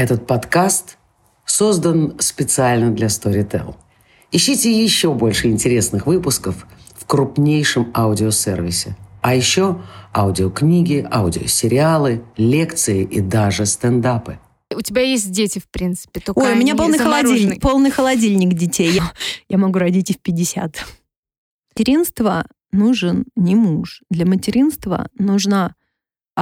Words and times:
Этот 0.00 0.26
подкаст 0.26 0.96
создан 1.44 2.18
специально 2.20 2.90
для 2.90 3.08
Storytel. 3.08 3.74
Ищите 4.32 4.72
еще 4.72 5.12
больше 5.12 5.48
интересных 5.48 6.06
выпусков 6.06 6.66
в 6.94 7.04
крупнейшем 7.04 7.92
аудиосервисе. 7.94 8.96
А 9.20 9.34
еще 9.34 9.82
аудиокниги, 10.16 11.06
аудиосериалы, 11.12 12.24
лекции 12.38 13.04
и 13.04 13.20
даже 13.20 13.66
стендапы. 13.66 14.38
У 14.74 14.80
тебя 14.80 15.02
есть 15.02 15.30
дети, 15.32 15.58
в 15.58 15.68
принципе, 15.68 16.20
только 16.20 16.38
Ой, 16.38 16.54
у 16.54 16.56
меня 16.56 16.74
полный 16.74 16.98
холодильник, 16.98 17.60
полный 17.60 17.90
холодильник 17.90 18.54
детей. 18.54 18.92
Я, 18.92 19.12
я 19.50 19.58
могу 19.58 19.78
родить 19.78 20.08
и 20.08 20.14
в 20.14 20.18
50. 20.20 20.82
Материнство 21.76 22.46
нужен 22.72 23.26
не 23.36 23.54
муж. 23.54 24.02
Для 24.08 24.24
материнства 24.24 25.08
нужна 25.18 25.74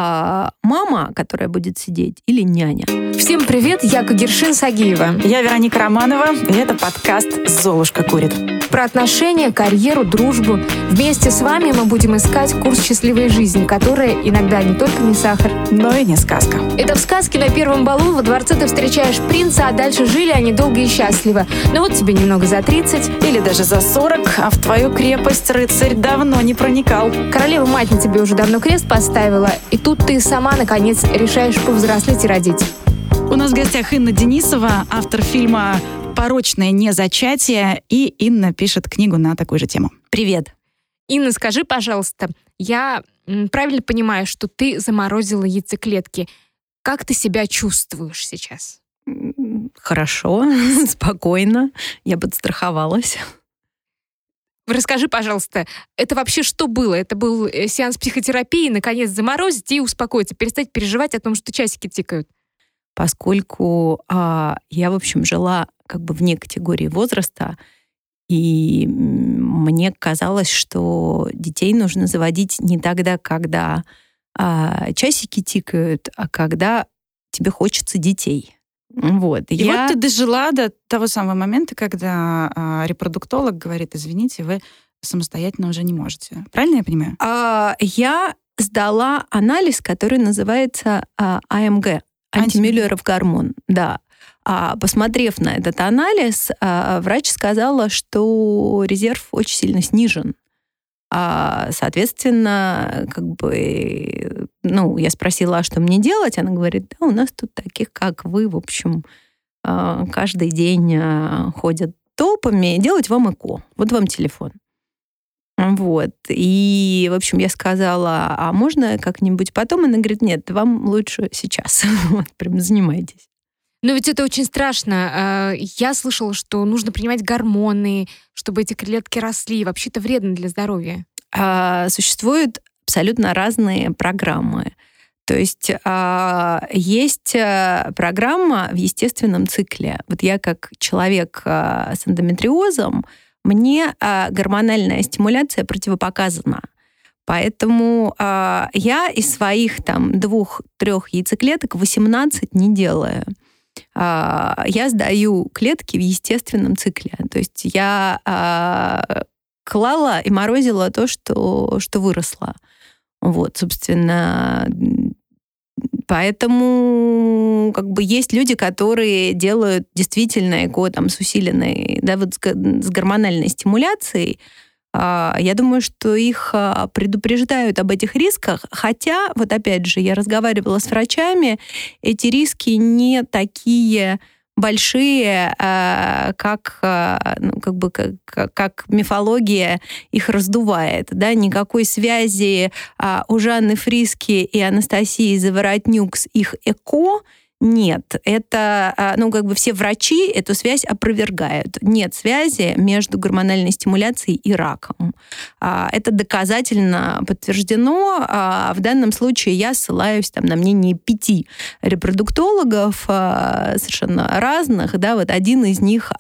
а, 0.01 0.53
мама, 0.63 1.11
которая 1.13 1.49
будет 1.49 1.77
сидеть, 1.77 2.23
или 2.27 2.43
няня. 2.43 2.87
Всем 3.19 3.45
привет, 3.45 3.83
я 3.83 4.05
Кагершин 4.05 4.55
Сагиева. 4.55 5.21
Я 5.25 5.43
Вероника 5.43 5.81
Романова, 5.81 6.33
и 6.35 6.55
это 6.55 6.75
подкаст 6.75 7.49
«Золушка 7.49 8.05
курит». 8.05 8.58
Про 8.71 8.85
отношения, 8.85 9.51
карьеру, 9.51 10.05
дружбу. 10.05 10.59
Вместе 10.91 11.31
с 11.31 11.41
вами 11.41 11.73
мы 11.73 11.85
будем 11.85 12.17
искать 12.17 12.53
курс 12.53 12.85
счастливой 12.85 13.31
жизни, 13.31 13.65
которая 13.65 14.13
иногда 14.23 14.63
не 14.63 14.75
только 14.75 15.01
не 15.03 15.15
сахар. 15.15 15.51
Но 15.71 15.97
и 15.97 16.05
не 16.05 16.17
сказка. 16.17 16.59
Это 16.77 16.95
в 16.95 16.99
сказке 16.99 17.39
на 17.39 17.49
первом 17.49 17.85
балу 17.85 18.13
во 18.13 18.23
дворце 18.23 18.55
ты 18.55 18.67
встречаешь 18.67 19.21
принца, 19.29 19.69
а 19.69 19.73
дальше 19.73 20.05
жили 20.05 20.31
они 20.31 20.53
долго 20.53 20.81
и 20.81 20.87
счастливо. 20.87 21.47
Ну 21.73 21.81
вот 21.81 21.95
тебе 21.95 22.13
немного 22.13 22.47
за 22.47 22.63
30. 22.63 23.25
Или 23.25 23.41
даже 23.41 23.65
за 23.65 23.81
40, 23.81 24.39
а 24.39 24.51
в 24.51 24.59
твою 24.59 24.93
крепость 24.93 25.51
рыцарь 25.51 25.95
давно 25.95 26.41
не 26.43 26.53
проникал. 26.53 27.11
Королева-мать 27.33 27.91
на 27.91 27.99
тебе 27.99 28.21
уже 28.21 28.35
давно 28.35 28.61
крест 28.61 28.87
поставила, 28.87 29.51
и 29.71 29.79
тут 29.79 30.07
ты 30.07 30.21
сама, 30.21 30.53
наконец, 30.57 31.05
решаешь 31.05 31.57
повзрослеть 31.57 32.25
и 32.25 32.29
родить. 32.29 32.63
У 33.31 33.37
нас 33.37 33.51
в 33.51 33.55
гостях 33.55 33.93
Инна 33.93 34.13
Денисова, 34.13 34.87
автор 34.91 35.23
фильма 35.23 35.77
«Порочное 36.19 36.73
незачатие», 36.73 37.85
и 37.89 38.09
Инна 38.09 38.53
пишет 38.53 38.89
книгу 38.89 39.19
на 39.19 39.37
такую 39.37 39.61
же 39.61 39.69
тему. 39.69 39.93
Привет. 40.11 40.53
Инна, 41.07 41.31
скажи, 41.31 41.63
пожалуйста, 41.63 42.29
я 42.59 43.05
правильно 43.53 43.83
понимаю, 43.83 44.27
что 44.27 44.49
ты 44.49 44.81
заморозила 44.81 45.45
яйцеклетки. 45.45 46.29
Как 46.83 47.05
ты 47.05 47.15
себя 47.15 47.47
чувствуешь 47.47 48.27
сейчас? 48.27 48.81
Хорошо, 49.75 50.45
спокойно. 50.89 51.71
Я 52.03 52.19
подстраховалась. 52.19 53.17
Расскажи, 54.67 55.07
пожалуйста, 55.07 55.69
это 55.97 56.17
вообще 56.17 56.43
что 56.43 56.67
было? 56.67 56.95
Это 56.95 57.15
был 57.15 57.47
э, 57.47 57.69
сеанс 57.69 57.97
психотерапии, 57.97 58.71
наконец 58.71 59.11
заморозить 59.11 59.71
и 59.71 59.81
успокоиться, 59.81 60.35
перестать 60.35 60.73
переживать 60.73 61.15
о 61.15 61.21
том, 61.21 61.37
что 61.37 61.53
часики 61.53 61.89
тикают. 61.89 62.29
Поскольку 62.99 64.03
а, 64.09 64.57
я, 64.71 64.91
в 64.91 64.95
общем, 64.97 65.25
жила 65.25 65.69
как 65.87 66.01
бы 66.01 66.15
вне 66.15 66.37
категории 66.37 66.89
возраста, 66.89 67.57
и 68.29 68.89
мне 68.89 69.95
казалось, 69.97 70.51
что 70.51 71.29
детей 71.33 71.75
нужно 71.75 72.09
заводить 72.09 72.57
не 72.59 72.77
тогда, 72.77 73.17
когда 73.17 73.85
а, 74.37 74.93
часики 74.95 75.45
тикают, 75.45 76.09
а 76.17 76.29
когда 76.29 76.87
тебе 77.31 77.53
хочется 77.53 77.99
детей. 77.99 78.57
Вот. 78.91 79.45
И 79.51 79.55
я... 79.55 79.83
вот 79.83 79.93
ты 79.93 79.95
дожила 79.97 80.51
до 80.51 80.73
того 80.89 81.07
самого 81.07 81.37
момента, 81.37 81.77
когда 81.77 82.51
а, 82.53 82.85
репродуктолог 82.85 83.57
говорит, 83.57 83.95
извините, 83.95 84.43
вы 84.43 84.61
самостоятельно 85.03 85.69
уже 85.69 85.85
не 85.85 85.93
можете. 85.93 86.45
Правильно 86.51 86.79
я 86.79 86.83
понимаю? 86.83 87.17
А, 87.21 87.77
я 87.79 88.35
сдала 88.59 89.25
анализ, 89.31 89.81
который 89.81 90.19
называется 90.19 91.05
а, 91.17 91.39
АМГ, 91.49 92.03
антимюллеров 92.33 93.03
гормон. 93.03 93.55
Да. 93.69 94.01
А, 94.45 94.77
посмотрев 94.77 95.39
на 95.39 95.55
этот 95.57 95.81
анализ, 95.81 96.51
а, 96.61 97.01
врач 97.01 97.31
сказала, 97.31 97.89
что 97.89 98.85
резерв 98.87 99.29
очень 99.33 99.57
сильно 99.57 99.83
снижен. 99.83 100.35
А, 101.11 101.69
соответственно, 101.73 103.07
как 103.11 103.25
бы, 103.25 104.49
ну, 104.63 104.99
я 104.99 105.11
спросила, 105.11 105.59
а 105.59 105.63
что 105.63 105.81
мне 105.81 105.99
делать? 105.99 106.39
Она 106.39 106.51
говорит, 106.51 106.95
да, 106.99 107.07
у 107.07 107.11
нас 107.11 107.29
тут 107.35 107.55
таких, 107.55 107.93
как 107.93 108.25
вы, 108.25 108.49
в 108.49 108.57
общем, 108.57 109.05
а, 109.65 110.07
каждый 110.07 110.51
день 110.51 110.97
а, 110.97 111.51
ходят 111.57 111.95
толпами, 112.15 112.79
делать 112.79 113.09
вам 113.09 113.31
ЭКО. 113.31 113.63
Вот 113.77 113.93
вам 113.93 114.07
телефон. 114.07 114.53
Вот. 115.59 116.15
И, 116.29 117.09
в 117.11 117.15
общем, 117.15 117.39
я 117.39 117.49
сказала, 117.49 118.35
а 118.39 118.53
можно 118.53 118.97
как-нибудь 118.97 119.53
потом? 119.53 119.85
Она 119.85 119.99
говорит, 119.99 120.23
нет, 120.23 120.49
вам 120.51 120.87
лучше 120.89 121.29
сейчас. 121.33 121.85
Вот, 122.11 122.27
прям 122.37 122.61
занимайтесь. 122.61 123.29
Но 123.83 123.93
ведь 123.93 124.09
это 124.09 124.25
очень 124.25 124.45
страшно. 124.45 125.11
А, 125.13 125.53
Я 125.57 125.95
слышала, 125.95 126.33
что 126.33 126.65
нужно 126.65 126.93
принимать 126.93 127.23
гормоны, 127.23 128.07
чтобы 128.35 128.63
эти 128.63 128.75
клетки 128.75 129.19
росли. 129.19 129.65
Вообще 129.65 129.91
это 129.91 130.01
вредно 130.01 130.35
для 130.35 130.49
здоровья. 130.49 131.05
А, 131.33 131.89
Существуют 131.89 132.61
абсолютно 132.87 133.35
разные 133.35 133.91
программы. 133.91 134.75
То 135.27 135.37
есть 135.37 135.73
а, 135.85 136.67
есть 136.73 137.35
а, 137.37 137.91
программа 137.97 138.69
в 138.73 138.77
естественном 138.77 139.49
цикле. 139.49 140.01
Вот 140.07 140.23
я 140.23 140.39
как 140.39 140.71
человек 140.79 141.43
а, 141.45 141.93
с 141.95 142.07
эндометриозом, 142.09 143.05
мне 143.45 143.95
а, 144.01 144.31
гормональная 144.31 145.03
стимуляция 145.03 145.65
противопоказана. 145.65 146.63
Поэтому 147.25 148.15
а, 148.19 148.71
я 148.73 149.09
из 149.09 149.33
своих 149.35 149.85
там 149.85 150.19
двух-трех 150.19 151.11
яйцеклеток 151.11 151.75
18 151.75 152.55
не 152.55 152.75
делаю. 152.75 153.25
А, 153.95 154.65
я 154.67 154.89
сдаю 154.89 155.49
клетки 155.53 155.97
в 155.97 156.01
естественном 156.01 156.77
цикле. 156.77 157.13
То 157.31 157.39
есть 157.39 157.65
я 157.65 158.21
а, 158.25 159.25
клала 159.65 160.21
и 160.21 160.31
морозила 160.31 160.91
то, 160.91 161.07
что, 161.07 161.79
что 161.81 162.01
выросло. 162.01 162.55
Вот, 163.21 163.57
собственно, 163.57 164.67
поэтому 166.09 167.71
как 167.75 167.89
бы 167.89 168.03
есть 168.03 168.33
люди, 168.33 168.55
которые 168.55 169.35
делают 169.35 169.87
действительно 169.95 170.67
ЭКО 170.67 170.91
там 170.91 171.09
с 171.09 171.21
усиленной, 171.21 172.01
да, 172.03 172.17
вот 172.17 172.35
с, 172.35 172.39
с 172.43 172.91
гормональной 172.91 173.49
стимуляцией. 173.49 174.41
А, 174.95 175.37
Я 175.39 175.55
думаю, 175.55 175.83
что 175.83 176.17
их 176.17 176.51
а, 176.55 176.89
предупреждают 176.89 177.79
об 177.79 177.91
этих 177.91 178.17
рисках, 178.17 178.65
хотя, 178.73 179.29
вот 179.37 179.53
опять 179.53 179.87
же, 179.87 180.01
я 180.01 180.15
разговаривала 180.15 180.79
с 180.79 180.91
врачами, 180.91 181.59
эти 182.03 182.29
риски 182.29 182.71
не 182.71 183.23
такие 183.23 184.19
большие, 184.59 185.55
а, 185.59 186.33
как, 186.37 186.79
а, 186.83 187.37
ну, 187.39 187.53
как 187.61 187.75
бы 187.75 187.91
как- 187.91 188.53
как 188.55 188.85
мифология 188.89 189.81
их 190.11 190.29
раздувает, 190.29 191.09
да, 191.13 191.33
никакой 191.35 191.85
связи 191.85 192.73
а, 192.99 193.25
у 193.29 193.39
Жанны 193.39 193.77
Фриски 193.77 194.43
и 194.43 194.61
Анастасии 194.61 195.37
Заворотнюк 195.39 196.17
с 196.17 196.29
их 196.33 196.55
ЭКО 196.65 197.21
нет, 197.61 198.15
это, 198.25 198.95
а, 198.97 199.15
ну, 199.17 199.33
как 199.33 199.45
бы 199.45 199.57
все 199.57 199.73
врачи 199.73 200.29
эту 200.31 200.55
связь 200.55 200.85
опровергают. 200.85 201.79
Нет 201.83 202.15
связи 202.15 202.75
между 202.77 203.19
гормональной 203.19 203.73
стимуляцией 203.73 204.37
и 204.37 204.53
раком. 204.53 205.13
А, 205.61 205.89
Это 205.91 206.13
доказательно 206.13 207.21
подтверждено. 207.27 208.25
А, 208.29 208.73
В 208.75 208.81
данном 208.81 209.11
случае 209.11 209.57
я 209.57 209.75
ссылаюсь 209.75 210.31
там, 210.31 210.45
на 210.45 210.55
мнение 210.55 210.95
пяти 210.95 211.49
репродуктологов 211.83 213.03
совершенно 213.07 214.29
разных. 214.41 214.97
Да, 214.99 215.17
вот 215.17 215.31
один 215.31 215.65
из 215.65 215.81
них 215.81 216.13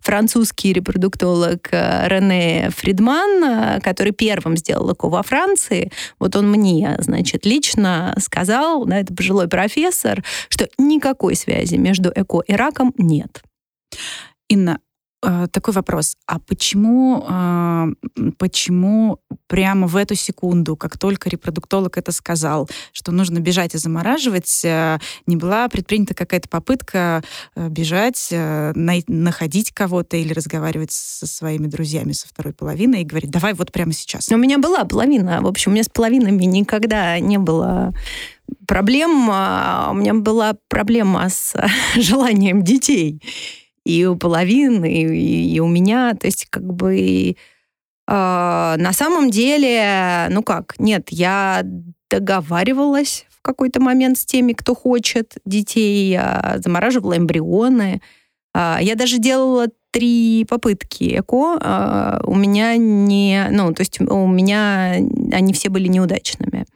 французский 0.00 0.72
репродуктолог 0.72 1.68
Рене 1.72 2.70
Фридман, 2.76 3.80
который 3.80 4.12
первым 4.12 4.56
сделал 4.56 4.92
ЭКО 4.92 5.08
во 5.08 5.22
Франции. 5.22 5.90
Вот 6.18 6.36
он 6.36 6.50
мне, 6.50 6.96
значит, 7.00 7.44
лично 7.44 8.14
сказал, 8.18 8.84
да, 8.84 8.98
это 8.98 9.12
пожилой 9.14 9.48
профессор, 9.48 10.22
что 10.48 10.59
никакой 10.78 11.34
связи 11.34 11.76
между 11.76 12.10
ЭКО 12.14 12.40
и 12.46 12.54
раком 12.54 12.92
нет. 12.96 13.42
Инна, 14.48 14.80
э, 15.22 15.46
такой 15.52 15.74
вопрос. 15.74 16.16
А 16.26 16.38
почему, 16.40 17.24
э, 17.28 17.86
почему 18.38 19.18
прямо 19.46 19.86
в 19.86 19.96
эту 19.96 20.14
секунду, 20.14 20.76
как 20.76 20.98
только 20.98 21.28
репродуктолог 21.28 21.98
это 21.98 22.10
сказал, 22.10 22.68
что 22.92 23.12
нужно 23.12 23.38
бежать 23.38 23.74
и 23.74 23.78
замораживать, 23.78 24.64
э, 24.64 24.98
не 25.26 25.36
была 25.36 25.68
предпринята 25.68 26.14
какая-то 26.14 26.48
попытка 26.48 27.22
бежать, 27.54 28.28
находить 28.32 29.72
кого-то 29.72 30.16
или 30.16 30.32
разговаривать 30.32 30.92
со 30.92 31.26
своими 31.26 31.66
друзьями 31.66 32.12
со 32.12 32.26
второй 32.26 32.52
половиной 32.52 33.02
и 33.02 33.04
говорить, 33.04 33.30
давай 33.30 33.54
вот 33.54 33.72
прямо 33.72 33.92
сейчас. 33.92 34.28
У 34.30 34.36
меня 34.36 34.58
была 34.58 34.84
половина. 34.84 35.42
В 35.42 35.46
общем, 35.46 35.70
у 35.72 35.74
меня 35.74 35.84
с 35.84 35.88
половинами 35.88 36.44
никогда 36.44 37.20
не 37.20 37.38
было 37.38 37.92
проблем. 38.66 39.28
А, 39.30 39.88
У 39.92 39.94
меня 39.94 40.14
была 40.14 40.54
проблема 40.68 41.28
с 41.28 41.54
желанием 41.96 42.62
детей. 42.62 43.22
И 43.84 44.04
у 44.04 44.16
половины, 44.16 44.92
и, 44.92 45.54
и 45.54 45.60
у 45.60 45.66
меня. 45.68 46.14
То 46.14 46.26
есть, 46.26 46.46
как 46.50 46.64
бы... 46.64 47.36
а, 48.06 48.76
на 48.78 48.92
самом 48.92 49.30
деле, 49.30 50.26
ну 50.30 50.42
как, 50.42 50.74
нет, 50.78 51.08
я 51.10 51.62
договаривалась 52.10 53.26
в 53.30 53.42
какой-то 53.42 53.80
момент 53.80 54.18
с 54.18 54.26
теми, 54.26 54.52
кто 54.52 54.74
хочет 54.74 55.36
детей. 55.46 56.10
Я 56.10 56.56
замораживала 56.58 57.16
эмбрионы. 57.16 58.02
А, 58.52 58.78
я 58.82 58.96
даже 58.96 59.18
делала 59.18 59.68
три 59.90 60.44
попытки 60.48 61.18
ЭКО. 61.18 61.58
А, 61.60 62.20
у 62.24 62.34
меня 62.34 62.76
не... 62.76 63.46
Ну, 63.50 63.72
то 63.72 63.80
есть 63.80 64.00
у 64.00 64.26
меня 64.26 64.96
они 65.32 65.52
все 65.52 65.68
были 65.68 65.88
неудачными. 65.88 66.66